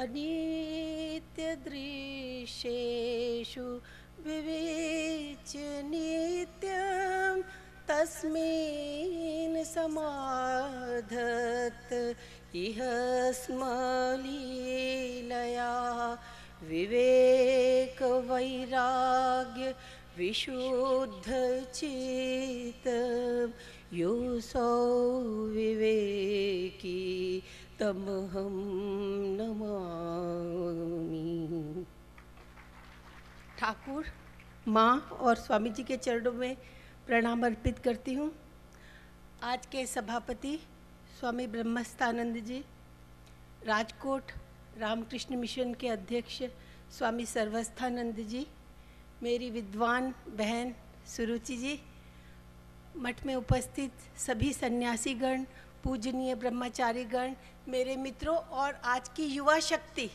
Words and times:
अनित्यदृश्येषु 0.00 1.56
विवेच्य 4.26 5.58
नित्यं 5.90 7.36
तस्मिन् 7.88 9.58
समाधत् 9.72 11.14
इह 12.64 12.78
स्म 13.40 13.60
लीलया 14.22 15.72
विवेकवैराग्य 16.68 18.06
विशुद्धचित 20.18 21.26
योऽसौ 24.00 24.70
विवेकी 25.56 27.02
तमहं 27.80 28.54
नमामि। 29.36 31.24
ठाकुर, 33.58 34.04
माँ 34.68 34.98
और 35.20 35.34
स्वामी 35.36 35.70
जी 35.70 35.82
के 35.82 35.96
चरणों 35.96 36.32
में 36.32 36.56
प्रणाम 37.06 37.44
अर्पित 37.46 37.78
करती 37.78 38.14
हूँ। 38.14 38.30
आज 39.42 39.66
के 39.66 39.86
सभापति 39.86 40.58
स्वामी 41.20 41.46
ब्रह्मस्थानंद 41.46 42.36
जी, 42.44 42.64
राजकोट 43.66 44.32
रामकृष्ण 44.78 45.36
मिशन 45.36 45.74
के 45.74 45.88
अध्यक्ष 45.88 46.42
स्वामी 46.98 47.26
सर्वस्थानंद 47.26 48.16
जी, 48.28 48.46
मेरी 49.22 49.50
विद्वान 49.50 50.14
बहन 50.28 50.74
सुरुचि 51.06 51.56
जी, 51.56 51.80
मठ 52.96 53.26
में 53.26 53.34
उपस्थित 53.34 53.92
सभी 54.18 54.52
सन्यासीगण 54.52 55.44
पूजनीय 55.84 56.34
ब्रह्मचारी 56.34 57.04
गण 57.04 57.34
मेरे 57.68 57.96
मित्रों 57.96 58.36
और 58.36 58.74
आज 58.74 59.08
की 59.08 59.24
युवा 59.24 59.60
शक्ति, 59.60 60.10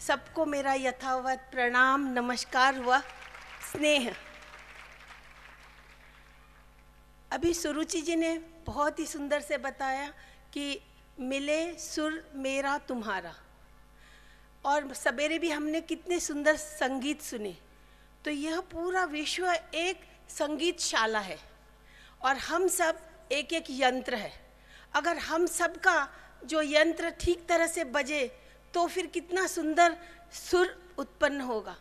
सबको 0.00 0.46
मेरा 0.46 0.74
यथावत 0.74 1.48
प्रणाम, 1.52 2.12
नमस्कार 2.12 2.80
व 2.80 2.98
स्नेह। 3.72 4.16
अभी 7.32 7.54
सुरुचि 7.54 8.00
जी 8.00 8.16
ने 8.16 8.38
बहुत 8.38 8.98
ही 8.98 9.06
सुंदर 9.06 9.40
से 9.40 9.58
बताया 9.58 10.14
कि 10.52 10.80
मिले 11.20 11.78
सुर 11.78 12.32
मेरा 12.34 12.78
तुम्हारा। 12.78 13.34
और 14.64 14.94
सवेरे 14.94 15.38
भी 15.38 15.50
हमने 15.50 15.80
कितने 15.80 16.20
सुंदर 16.20 16.56
संगीत 16.56 17.22
सुने। 17.22 17.56
तो 18.24 18.30
यह 18.30 18.60
पूरा 18.60 19.04
विश्व 19.04 19.52
एक 19.74 20.00
संगीत 20.28 20.80
शाला 20.80 21.18
है। 21.18 21.38
और 22.22 22.36
हम 22.36 22.68
सब 22.68 23.00
एक 23.32 23.52
एक 23.52 23.64
यंत्र 23.70 24.14
है। 24.14 24.43
अगर 24.94 25.18
हम 25.18 25.46
सब 25.46 25.76
का 25.76 26.08
जो 26.44 26.62
यंत्र 26.62 27.10
ठीक 27.10 27.46
तरह 27.48 27.66
से 27.66 27.84
बजे 27.84 28.26
तो 28.74 28.86
फिर 28.86 29.06
कितना 29.06 29.46
सुंदर 29.46 29.96
सुर 30.32 30.94
उत्पन्न 30.98 31.40
होगा। 31.40 31.76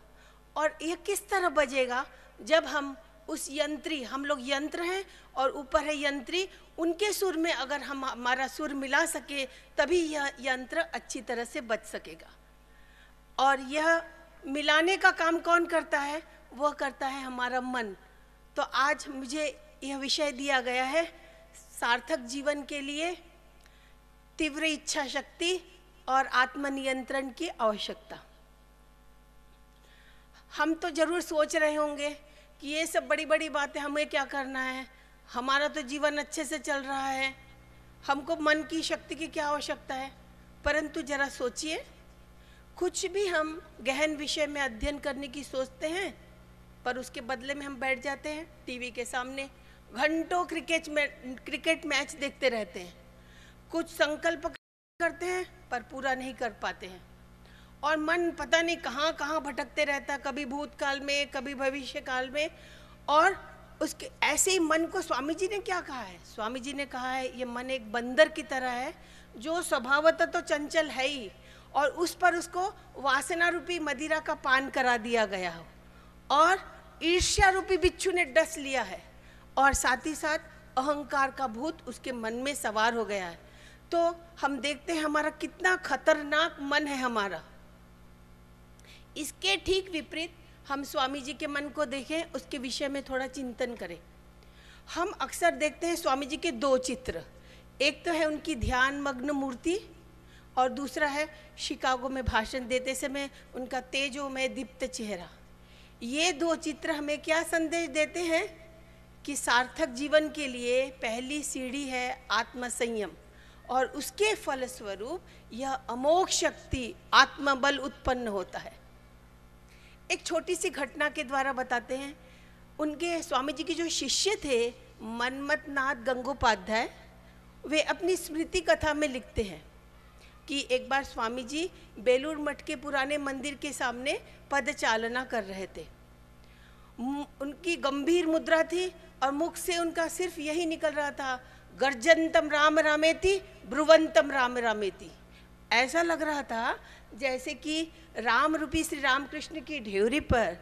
और 0.55 0.77
यह 0.81 0.95
किस 0.95 1.29
तरह 1.29 1.49
बजेगा? 1.49 2.05
जब 2.41 2.65
हम 2.65 2.97
उस 3.29 3.47
यंत्री, 3.51 4.03
हम 4.03 4.25
लोग 4.25 4.39
यंत्र 4.41 4.81
हैं 4.81 5.05
और 5.35 5.51
ऊपर 5.51 5.83
है 5.83 6.03
यंत्री, 6.03 6.49
उनके 6.77 7.13
सुर 7.13 7.37
में 7.37 7.53
अगर 7.53 7.81
हम, 7.81 8.05
हमारा 8.05 8.47
सुर 8.47 8.73
मिला 8.73 9.05
सके, 9.05 9.45
तभी 9.45 9.99
यह 9.99 10.31
यंत्र 10.39 10.79
अच्छी 10.79 11.21
तरह 11.21 11.45
से 11.45 11.61
बच 11.61 11.85
सकेगा। 11.85 12.31
और 13.39 13.59
यह 13.59 14.03
मिलाने 14.47 14.97
का 14.97 15.11
काम 15.11 15.39
कौन 15.39 15.65
करता 15.65 15.99
है? 15.99 16.21
वह 16.53 16.71
करता 16.71 17.07
है 17.07 17.23
हमारा 17.23 17.61
मन। 17.61 17.95
तो 18.55 18.61
आज 18.61 19.07
मुझे 19.07 19.59
यह 19.83 19.97
विषय 19.97 20.31
दिया 20.31 20.61
गया 20.61 20.83
है 20.83 21.22
सार्थक 21.79 22.19
जीवन 22.19 22.63
के 22.63 22.81
लिए 22.81 23.11
तीव्र 24.37 24.63
इच्छा 24.63 25.07
शक्ति 25.07 25.59
और 26.07 26.27
आत्मनियंत्रण 26.27 27.29
की 27.31 27.47
आवश्यकता। 27.47 28.19
हम 30.57 30.73
तो 30.73 30.89
ज़रूर 30.89 31.21
सोच 31.21 31.55
रहे 31.55 31.75
होंगे 31.75 32.09
कि 32.61 32.67
ये 32.67 32.85
सब 32.87 33.07
बड़ी 33.07 33.25
बड़ी 33.25 33.49
बातें, 33.49 33.79
हमें 33.81 34.09
क्या 34.09 34.25
करना 34.25 34.59
है? 34.59 34.85
हमारा 35.33 35.67
तो 35.67 35.81
जीवन 35.81 36.17
अच्छे 36.17 36.45
से 36.45 36.59
चल 36.59 36.83
रहा 36.83 37.07
है। 37.07 37.33
हमको 38.07 38.35
मन 38.35 38.63
की 38.63 38.81
शक्ति 38.81 39.15
की 39.15 39.27
क्या 39.27 39.47
आवश्यकता 39.47 39.95
है? 39.95 40.11
परंतु 40.65 41.01
जरा 41.01 41.27
सोचिए, 41.29 41.85
कुछ 42.77 43.05
भी 43.05 43.25
हम 43.27 43.61
गहन 43.81 44.15
विषय 44.15 44.47
में 44.47 44.61
अध्ययन 44.61 44.99
करने 44.99 45.27
की 45.27 45.43
सोचते 45.43 45.87
हैं, 45.87 46.13
पर 46.85 46.97
उसके 46.97 47.21
बदले 47.21 47.53
में 47.53 47.65
हम 47.65 47.75
बैठ 47.75 48.01
जाते 48.03 48.29
हैं 48.29 48.47
टीवी 48.65 48.91
के 48.91 49.05
सामने 49.05 49.49
घंटों 49.93 50.45
क्रिकेट 50.45 50.89
में, 50.89 51.35
क्रिकेट 51.35 51.85
मैच 51.85 52.11
देखते 52.11 52.49
रहते 52.49 52.79
हैं। 52.79 52.93
कुछ 53.71 53.89
संकल्प 53.89 54.53
करते 54.99 55.25
हैं, 55.25 55.69
पर 55.69 55.81
पूरा 55.81 56.15
नहीं 56.15 56.33
कर 56.33 56.49
पाते 56.49 56.87
हैं। 56.87 57.01
और 57.83 57.97
मन 57.97 58.31
पता 58.31 58.61
नहीं 58.61 58.77
कहाँ 58.77 59.13
कहाँ 59.13 59.41
भटकते 59.41 59.83
रहता 59.83 60.17
कभी 60.17 60.45
भूतकाल 60.45 60.99
में, 60.99 61.27
कभी 61.27 61.53
भविष्य 61.53 62.01
काल 62.01 62.29
में। 62.29 62.49
और 63.09 63.53
उसके, 63.81 64.09
ऐसे 64.23 64.51
ही 64.51 64.59
मन 64.59 64.85
को 64.85 65.01
स्वामी 65.01 65.33
जी 65.33 65.47
ने 65.47 65.59
क्या 65.59 65.81
कहा 65.81 66.01
है? 66.01 66.19
स्वामी 66.35 66.59
जी 66.59 66.73
ने 66.73 66.85
कहा 66.85 67.11
है, 67.11 67.39
ये 67.39 67.45
मन 67.45 67.69
एक 67.69 67.91
बंदर 67.91 68.29
की 68.29 68.43
तरह 68.43 68.69
है, 68.69 68.93
जो 69.37 69.61
स्वभावतः 69.61 70.25
तो 70.25 70.41
चंचल 70.41 70.87
है 70.87 71.07
ही, 71.07 71.31
और 71.75 71.89
उस 71.89 72.15
पर 72.15 72.35
उसको 72.35 72.73
वासना 72.95 73.49
रूपी 73.49 73.79
मदिरा 73.79 74.19
का 74.19 74.33
पान 74.33 74.69
करा 74.69 74.97
दिया 74.97 75.25
गया 75.25 75.51
हो। 75.51 75.65
और 76.31 76.59
ईर्ष्या 77.03 77.49
रूपी 77.49 77.77
बिच्छू 77.77 78.11
ने 78.11 78.25
डस 78.25 78.57
लिया 78.57 78.81
है। 78.81 79.12
और 79.57 79.73
साथ 79.73 80.05
ही 80.05 80.13
साथ 80.15 80.51
अहंकार 80.77 81.31
का 81.31 81.47
भूत 81.47 81.87
उसके 81.87 82.11
मन 82.11 82.33
में 82.33 82.53
सवार 82.55 82.93
हो 82.93 83.05
गया 83.05 83.27
है। 83.27 83.39
तो 83.91 83.99
हम 84.41 84.57
देखते 84.59 84.93
हैं 84.93 85.03
हमारा 85.03 85.29
कितना 85.29 85.75
खतरनाक 85.75 86.57
मन 86.61 86.87
है 86.87 86.97
हमारा। 86.97 87.41
इसके 89.17 89.55
ठीक 89.57 89.91
विपरीत 89.91 90.35
हम 90.67 90.83
स्वामी 90.83 91.21
जी 91.21 91.33
के 91.33 91.47
मन 91.47 91.69
को 91.69 91.85
देखें, 91.85 92.31
उसके 92.31 92.57
विषय 92.57 92.87
में 92.87 93.01
थोड़ा 93.03 93.27
चिंतन 93.27 93.75
करें। 93.75 93.97
हम 94.95 95.11
अक्सर 95.21 95.51
देखते 95.51 95.87
हैं 95.87 95.95
स्वामी 95.95 96.25
जी 96.25 96.37
के 96.37 96.51
दो 96.51 96.77
चित्र। 96.77 97.21
एक 97.81 98.03
तो 98.05 98.11
है 98.11 98.25
उनकी 98.25 98.55
ध्यान 98.55 99.01
मग्न 99.01 99.31
मूर्ति 99.31 99.79
और 100.57 100.69
दूसरा 100.69 101.07
है 101.07 101.27
शिकागो 101.57 102.09
में 102.09 102.23
भाषण 102.25 102.67
देते 102.67 102.95
समय 102.95 103.29
उनका 103.55 103.79
तेजोमय 103.81 104.47
दीप्त 104.47 104.85
चेहरा। 104.85 105.29
ये 106.03 106.31
दो 106.31 106.55
चित्र 106.55 106.91
हमें 106.91 107.21
क्या 107.21 107.41
संदेश 107.43 107.89
देते 107.89 108.19
हैं? 108.19 108.62
कि 109.25 109.35
सार्थक 109.35 109.89
जीवन 109.89 110.29
के 110.29 110.47
लिए 110.47 110.85
पहली 111.01 111.41
सीढ़ी 111.43 111.83
है 111.83 112.27
आत्मसंयम 112.31 113.11
और 113.69 113.85
उसके 113.85 114.33
फलस्वरूप 114.35 115.21
यह 115.53 115.73
अमोघ 115.73 116.27
शक्ति, 116.29 116.93
आत्मबल 117.13 117.77
उत्पन्न 117.77 118.27
होता 118.27 118.59
है। 118.59 118.73
एक 120.11 120.25
छोटी 120.25 120.55
सी 120.55 120.69
घटना 120.69 121.09
के 121.09 121.23
द्वारा 121.23 121.53
बताते 121.53 121.97
हैं। 121.97 122.15
उनके 122.79 123.21
स्वामी 123.21 123.53
जी 123.53 123.63
के 123.63 123.73
जो 123.73 123.89
शिष्य 123.89 124.35
थे 124.43 124.69
मनमतनाथ 125.01 125.95
गंगोपाध्याय, 125.95 126.89
वे 127.65 127.81
अपनी 127.81 128.15
स्मृति 128.15 128.61
कथा 128.61 128.93
में 128.93 129.07
लिखते 129.07 129.43
हैं 129.43 129.63
कि 130.47 130.67
एक 130.71 130.89
बार 130.89 131.03
स्वामी 131.03 131.43
जी 131.43 131.69
बेलूर 131.99 132.37
मठ 132.37 132.61
के 132.61 132.75
पुराने 132.75 133.17
मंदिर 133.17 133.53
के 133.53 133.71
सामने 133.73 134.19
पद 134.51 134.71
चालना 134.71 135.23
कर 135.23 135.43
रहे 135.43 135.67
थे। 135.77 135.85
उनकी 136.99 137.75
गंभीर 137.75 138.27
मुद्रा 138.27 138.61
थी 138.63 138.87
और 139.23 139.31
मुख 139.31 139.55
से 139.57 139.77
उनका 139.77 140.07
सिर्फ़ 140.09 140.39
यही 140.41 140.65
निकल 140.65 140.91
रहा 140.91 141.11
था, 141.11 141.35
गर्जनतम 141.77 142.49
राम 142.49 142.79
रामेति 142.79 143.39
ब्रुवंतम 143.69 144.31
राम 144.31 144.57
रामेति। 144.57 145.11
ऐसा 145.71 146.01
लग 146.01 146.21
रहा 146.21 146.41
था 146.43 146.77
जैसे 147.15 147.53
कि 147.53 147.81
राम 148.17 148.55
रूपी 148.55 148.83
श्री 148.83 148.99
रामकृष्ण 148.99 149.61
की 149.61 149.79
ढेवरी 149.81 150.19
पर 150.19 150.57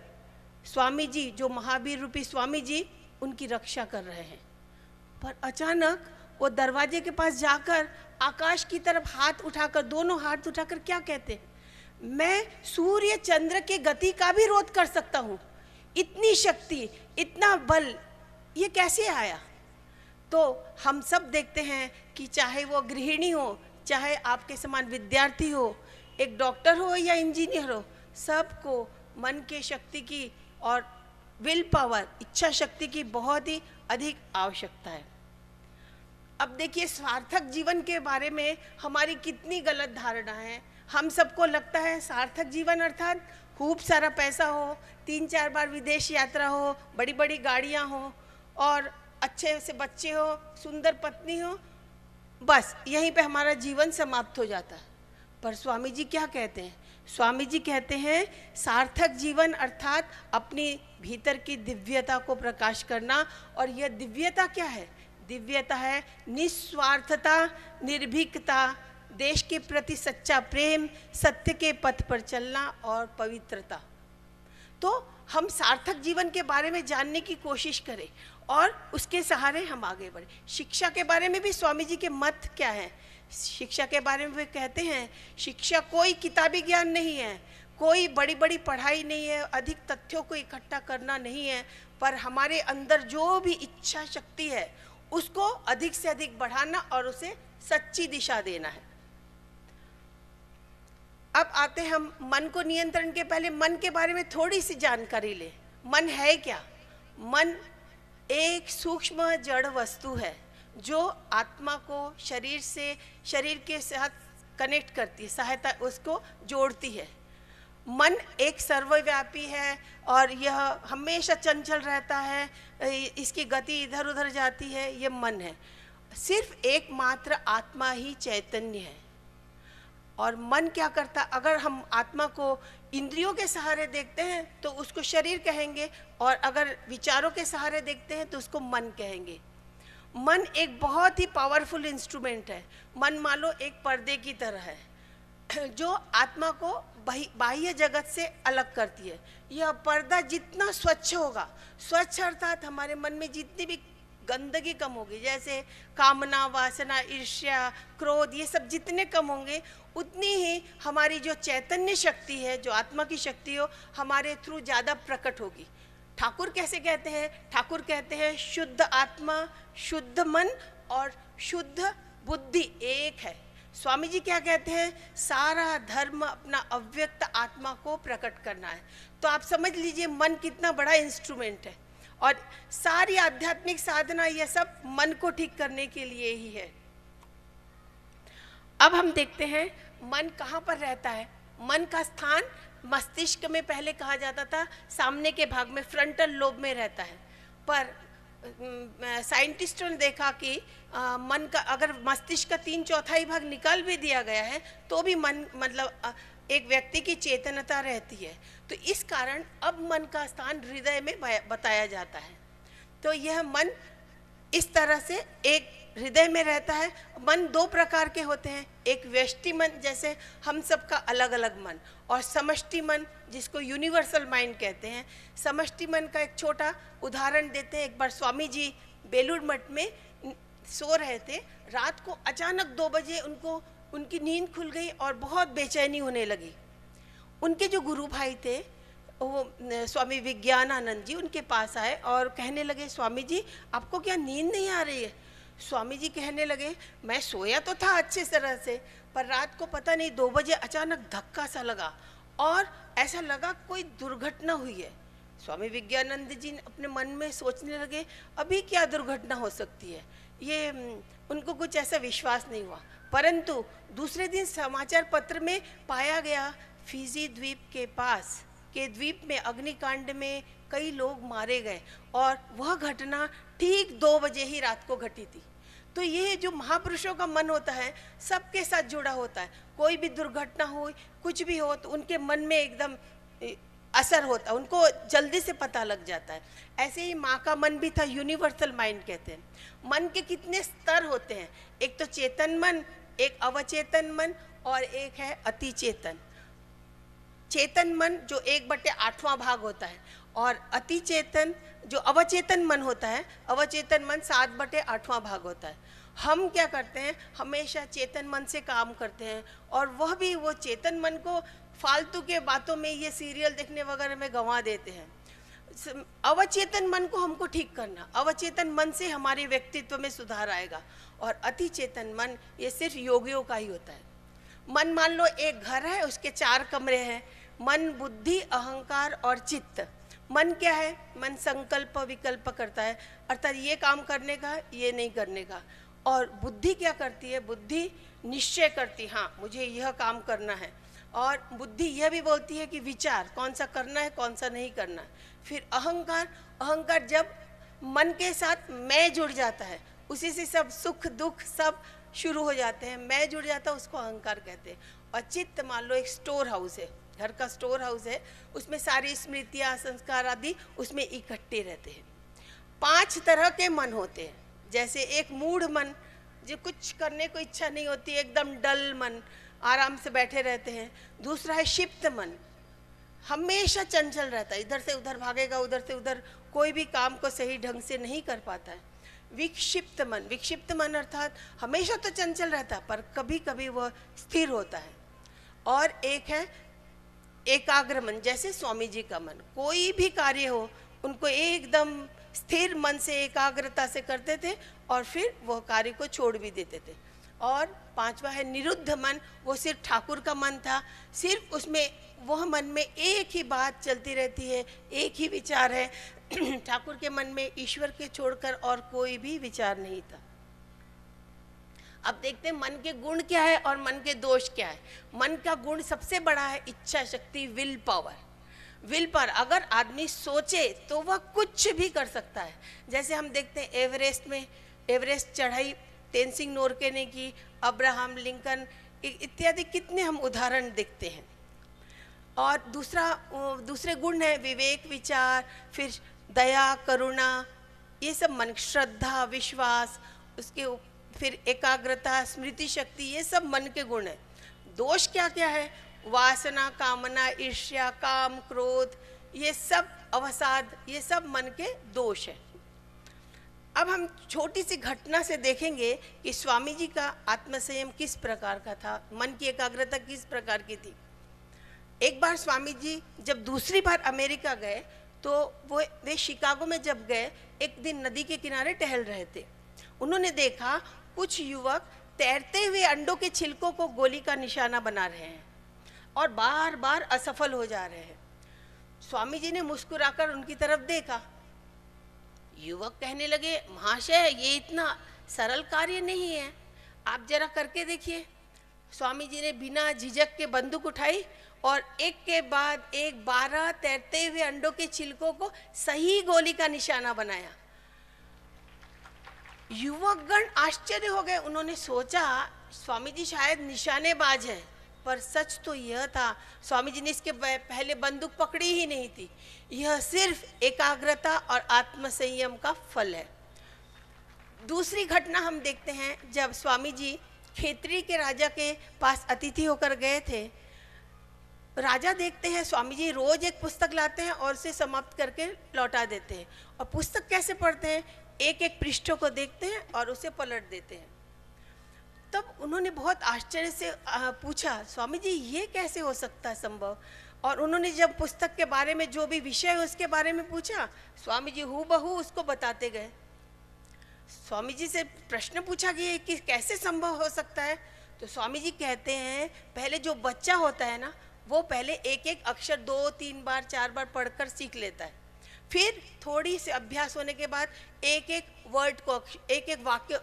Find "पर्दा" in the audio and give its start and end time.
149.86-150.20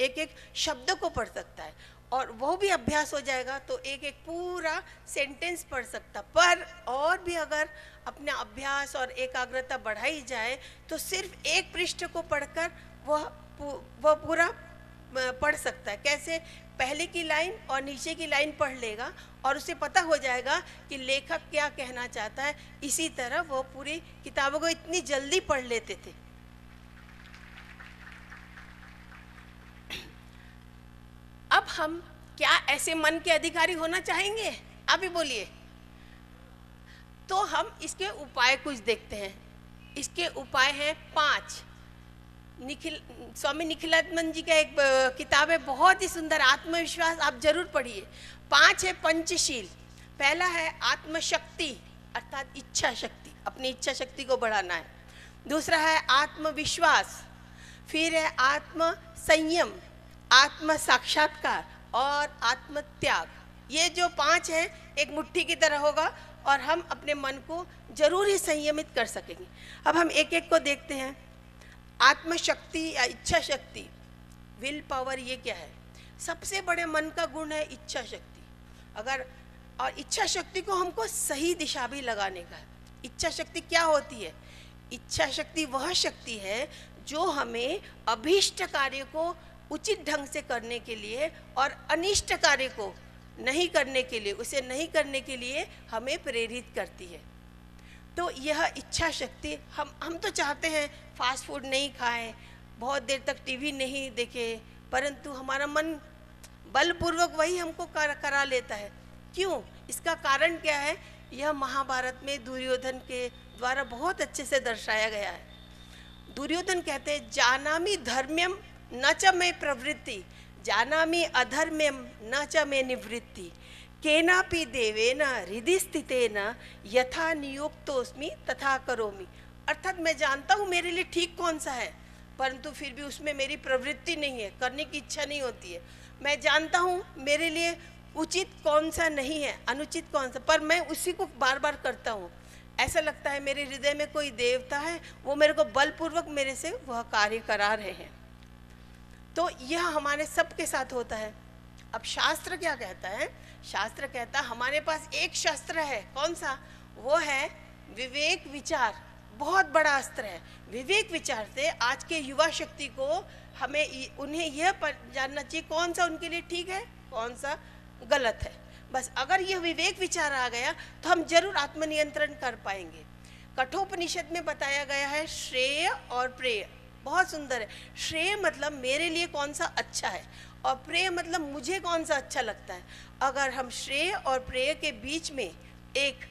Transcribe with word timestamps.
एक 0.00 0.18
एक 0.18 0.34
शब्द 0.56 0.90
को 1.00 1.08
पढ़ 1.10 1.28
सकता 1.28 1.64
है। 1.64 2.00
और 2.12 2.30
वो 2.38 2.56
भी 2.56 2.68
अभ्यास 2.70 3.12
हो 3.14 3.20
जाएगा 3.20 3.58
तो 3.58 3.78
एक 3.78 4.02
एक 4.04 4.14
पूरा 4.26 4.82
सेंटेंस 5.08 5.62
पढ़ 5.70 5.84
सकता। 5.84 6.20
पर 6.36 6.64
और 6.88 7.22
भी 7.22 7.34
अगर 7.36 7.68
अपना 8.06 8.32
अभ्यास 8.34 8.94
और 8.96 9.10
एकाग्रता 9.18 9.78
बढ़ाई 9.78 10.20
जाए 10.28 10.58
तो 10.90 10.98
सिर्फ़ 11.00 11.46
एक 11.48 11.72
पृष्ठ 11.72 12.04
को 12.12 12.22
पढ़कर 12.24 12.70
वह 13.06 13.30
वह 14.02 14.14
पूरा 14.16 14.48
पढ़ 15.14 15.56
सकता 15.56 15.90
है। 15.90 15.96
कैसे? 15.98 16.40
पहले 16.78 17.06
की 17.06 17.22
लाइन 17.22 17.52
और 17.70 17.82
नीचे 17.82 18.14
की 18.14 18.26
लाइन 18.26 18.52
पढ़ 18.52 18.76
लेगा 18.78 19.12
और 19.44 19.56
उसे 19.56 19.74
पता 19.74 20.00
हो 20.00 20.16
जाएगा 20.16 20.58
कि 20.88 20.96
लेखक 20.96 21.40
क्या 21.50 21.68
कहना 21.68 22.06
चाहता 22.06 22.42
है। 22.42 22.56
इसी 22.84 23.08
तरह 23.08 23.40
वो 23.40 23.62
पूरी 23.62 23.98
किताबों 24.24 24.60
को 24.60 24.68
इतनी 24.68 25.00
जल्दी 25.00 25.40
पढ़ 25.40 25.64
लेते 25.64 25.94
थे। 26.06 26.14
अब 31.50 31.66
हम 31.68 31.98
क्या 32.38 32.56
ऐसे 32.68 32.94
मन 32.94 33.18
के 33.18 33.30
अधिकारी 33.30 33.72
होना 33.72 34.00
चाहेंगे? 34.00 34.50
आप 34.88 35.02
ही 35.02 35.08
बोलिए। 35.08 35.44
तो 37.28 37.42
हम 37.46 37.78
इसके 37.82 38.08
उपाय 38.08 38.56
कुछ 38.56 38.78
देखते 38.78 39.16
हैं। 39.16 39.34
इसके 39.94 40.26
उपाय 40.26 40.70
हैं 40.70 40.94
पाँच। 41.14 41.62
निखिल, 42.62 42.98
स्वामी 43.36 43.64
निखिलात्मन 43.64 44.30
जी 44.32 44.42
का 44.42 44.54
एक 44.54 44.74
किताब 45.18 45.50
है, 45.50 45.58
बहुत 45.60 46.02
ही 46.02 46.08
सुंदर, 46.08 46.40
आत्मविश्वास, 46.42 47.18
आप 47.20 47.40
ज़रूर 47.42 47.64
पढ़िए। 47.74 48.06
पाँच 48.50 48.84
है 48.84 48.92
पंचशील। 49.02 49.66
पहला 50.18 50.46
है 50.46 50.68
आत्मशक्ति, 50.84 51.68
अर्थात 52.16 52.56
इच्छा 52.56 52.92
शक्ति 52.94 53.30
अपनी 53.46 53.68
इच्छा 53.68 53.92
शक्ति 53.94 54.24
को 54.24 54.36
बढ़ाना 54.36 54.74
है। 54.74 54.84
दूसरा 55.48 55.78
है 55.78 55.96
आत्मविश्वास, 56.12 57.22
फिर 57.88 58.14
है 58.14 58.34
आत्म 58.40 58.90
संयम 59.18 59.72
आत्म 60.30 60.76
साक्षात्कार 60.78 61.64
और 61.94 62.28
आत्म 62.44 62.80
त्याग 63.00 63.72
ये 63.72 63.88
जो 63.90 64.08
पाँच 64.10 64.50
है, 64.50 64.64
एक 64.98 65.10
मुट्ठी 65.10 65.44
की 65.44 65.54
तरह 65.56 65.78
होगा 65.78 66.06
और 66.46 66.60
हम 66.60 66.86
अपने 66.90 67.14
मन 67.14 67.38
को 67.48 67.66
ज़रूर 67.96 68.28
ही 68.28 68.38
संयमित 68.38 68.86
कर 68.94 69.06
सकेंगे। 69.06 69.46
अब 69.86 69.96
हम 69.96 70.10
एक 70.12 70.32
एक 70.32 70.48
को 70.50 70.58
देखते 70.60 70.94
हैं। 70.94 71.16
आत्मशक्ति 72.02 72.88
या 72.94 73.04
इच्छा 73.04 73.40
शक्ति 73.40 73.88
विल 74.60 74.80
पावर 74.90 75.18
ये 75.18 75.36
क्या 75.36 75.54
है? 75.54 75.70
सबसे 76.26 76.60
बड़े 76.60 76.84
मन 76.84 77.10
का 77.16 77.26
गुण 77.26 77.52
है 77.52 77.62
इच्छा 77.64 78.02
शक्ति 78.02 78.42
अगर, 78.96 79.24
और 79.80 79.98
इच्छा 79.98 80.26
शक्ति 80.26 80.60
को 80.60 80.74
हमको 80.74 81.06
सही 81.06 81.54
दिशा 81.54 81.86
भी 81.86 82.00
लगाने 82.00 82.40
का 82.40 82.56
है। 82.56 82.66
इच्छा 83.04 83.30
शक्ति 83.30 83.60
क्या 83.60 83.82
होती 83.82 84.22
है? 84.22 84.32
इच्छा 84.92 85.26
शक्ति 85.26 85.64
वह 85.64 85.92
शक्ति 85.92 86.36
है 86.38 86.68
जो 87.08 87.24
हमें 87.30 87.80
अभीष्ट 88.08 88.62
कार्य 88.62 89.04
को 89.14 89.34
उचित 89.70 90.04
ढंग 90.08 90.26
से 90.26 90.40
करने 90.42 90.78
के 90.78 90.94
लिए 90.96 91.30
और 91.56 91.76
अनिष्ट 91.90 92.32
कार्य 92.34 92.68
को 92.68 92.94
नहीं 93.38 93.68
करने 93.68 94.02
के 94.02 94.20
लिए, 94.20 94.32
उसे 94.32 94.60
नहीं 94.60 94.86
करने 94.88 95.20
के 95.20 95.36
लिए 95.36 95.66
हमें 95.90 96.22
प्रेरित 96.22 96.66
करती 96.74 97.06
है। 97.06 97.20
तो 98.16 98.30
यह 98.38 98.64
इच्छा 98.76 99.10
शक्ति 99.10 99.54
हम 99.76 99.92
हम 100.02 100.16
तो 100.18 100.30
चाहते 100.30 100.68
हैं 100.68 100.86
फास्ट 101.18 101.44
फ़ूड 101.44 101.66
नहीं 101.66 101.88
खाएँ 101.94 102.32
बहुत 102.78 103.02
देर 103.02 103.22
तक 103.26 103.36
टीवी 103.46 103.72
नहीं 103.72 104.10
देखें 104.10 104.60
परंतु 104.90 105.32
हमारा 105.32 105.66
मन 105.66 105.94
बलपूर्वक 106.74 107.34
वही 107.38 107.56
हमको 107.56 107.84
कर, 107.86 108.14
करा 108.14 108.42
लेता 108.44 108.74
है। 108.74 108.90
क्यों? 109.34 109.60
इसका 109.90 110.14
कारण 110.14 110.56
क्या 110.56 110.76
है? 110.78 110.96
यह 111.32 111.52
महाभारत 111.52 112.20
में 112.24 112.44
दुर्योधन 112.44 112.98
के 113.08 113.28
द्वारा 113.28 113.84
बहुत 113.84 114.20
अच्छे 114.20 114.44
से 114.44 114.60
दर्शाया 114.60 115.08
गया 115.10 115.30
है। 115.30 116.34
दुर्योधन 116.36 116.80
कहते 116.80 117.12
हैं 117.12 117.30
जानामी 117.30 117.96
धर्म्यम 117.96 118.58
न 118.94 119.12
च 119.12 119.34
मैं 119.34 119.52
प्रवृत्ति 119.60 120.22
जानामी 120.64 121.22
अधर्म्यम 121.24 122.04
न 122.24 122.44
च 122.44 122.66
मैं 122.66 122.82
निवृत्ति। 122.82 123.50
केनापि 124.02 124.64
देवेन 124.66 125.20
हृदय 125.22 125.78
स्थितेन 125.78 126.36
यथा 126.92 127.32
नियोक्तोस्मि 127.34 128.30
तथा 128.48 128.76
करोमि। 128.86 129.26
अर्थात 129.68 130.00
मैं 130.00 130.16
जानता 130.16 130.54
हूँ 130.54 130.66
मेरे 130.68 130.90
लिए 130.90 131.04
ठीक 131.12 131.36
कौन 131.38 131.58
सा 131.58 131.72
है, 131.72 131.92
परंतु 132.38 132.70
फिर 132.70 132.92
भी 132.92 133.02
उसमें 133.02 133.32
मेरी 133.34 133.56
प्रवृत्ति 133.58 134.16
नहीं 134.16 134.40
है, 134.40 134.50
करने 134.60 134.84
की 134.84 134.98
इच्छा 134.98 135.24
नहीं 135.24 135.40
होती 135.42 135.72
है। 135.72 135.80
मैं 136.22 136.40
जानता 136.40 136.78
हूँ 136.78 137.02
मेरे 137.18 137.50
लिए 137.50 137.76
उचित 138.16 138.50
कौन 138.64 138.90
सा 138.90 139.08
नहीं 139.10 139.40
है, 139.42 139.54
अनुचित 139.68 140.04
कौन 140.12 140.30
सा, 140.30 140.38
पर 140.40 140.60
मैं 140.62 140.80
उसी 140.86 141.12
को 141.12 141.26
बार 141.38 141.58
बार 141.58 141.78
करता 141.84 142.10
हूँ। 142.10 142.30
ऐसा 142.80 143.00
लगता 143.00 143.30
है 143.30 143.40
मेरे 143.40 143.64
हृदय 143.64 143.94
में 143.94 144.06
कोई 144.12 144.30
देवता 144.32 144.78
है, 144.78 144.98
वो 145.24 145.34
मेरे 145.34 145.52
को 145.52 145.64
बलपूर्वक 145.70 146.26
मेरे 146.30 146.54
से 146.56 146.70
वह 146.86 147.02
कार्य 147.12 147.38
करा 147.46 147.72
रहे 147.74 147.92
हैं। 147.92 148.10
तो 149.36 149.48
यह 149.62 149.86
हमारे 149.88 150.26
सबके 150.26 150.66
साथ 150.66 150.92
होता 150.92 151.16
है। 151.16 151.32
अब 151.94 152.02
शास्त्र 152.04 152.56
क्या 152.56 152.74
कहता 152.76 153.08
है? 153.08 153.26
शास्त्र 153.64 154.06
कहता 154.08 154.40
हमारे 154.42 154.80
पास 154.80 155.08
एक 155.14 155.34
शस्त्र 155.36 155.78
है। 155.80 156.00
कौन 156.14 156.34
सा? 156.34 156.58
वो 156.98 157.16
है 157.18 157.44
विवेक 157.96 158.46
विचार। 158.52 158.94
बहुत 159.38 159.66
बड़ा 159.72 159.90
अस्त्र 159.90 160.24
है। 160.24 160.40
विवेक 160.70 161.12
विचार 161.12 161.46
से 161.54 161.68
आज 161.68 162.04
के 162.04 162.18
युवा 162.18 162.48
शक्ति 162.50 162.86
को 162.90 163.24
हमें 163.58 164.16
उन्हें 164.18 164.46
यह 164.46 164.72
जानना 165.14 165.42
चाहिए, 165.42 165.62
कौन 165.62 165.92
सा 165.92 166.04
उनके 166.04 166.28
लिए 166.28 166.40
ठीक 166.50 166.68
है, 166.68 166.80
कौन 167.10 167.34
सा 167.36 167.56
गलत 168.10 168.38
है। 168.42 168.52
बस 168.92 169.10
अगर 169.18 169.40
यह 169.42 169.58
विवेक 169.60 169.98
विचार 170.00 170.32
आ 170.32 170.48
गया 170.48 170.72
तो 170.72 171.08
हम 171.10 171.24
ज़रूर 171.26 171.56
आत्मनियंत्रण 171.58 172.32
कर 172.40 172.54
पाएँगे। 172.64 173.04
कठोपनिषद 173.58 174.28
में 174.32 174.44
बताया 174.44 174.84
गया 174.84 175.08
है, 175.08 175.26
श्रेय 175.28 175.88
और 175.88 176.28
प्रेय। 176.30 176.68
बहुत 177.04 177.30
सुंदर 177.30 177.60
है। 177.60 177.68
श्रेय 177.98 178.36
मतलब 178.36 178.72
मेरे 178.74 179.08
लिए 179.10 179.26
कौन 179.28 179.52
सा 179.52 179.64
अच्छा 179.78 180.08
है 180.08 180.24
और 180.64 180.74
प्रेय 180.86 181.08
मतलब 181.10 181.50
मुझे 181.52 181.78
कौन 181.80 182.04
सा 182.04 182.16
अच्छा 182.16 182.40
लगता 182.40 182.74
है? 182.74 182.82
अगर 183.22 183.50
हम 183.50 183.70
श्रेय 183.72 184.12
और 184.12 184.38
प्रेय 184.40 184.74
के 184.74 184.92
बीच 185.02 185.32
में 185.32 185.50
एक 185.96 186.30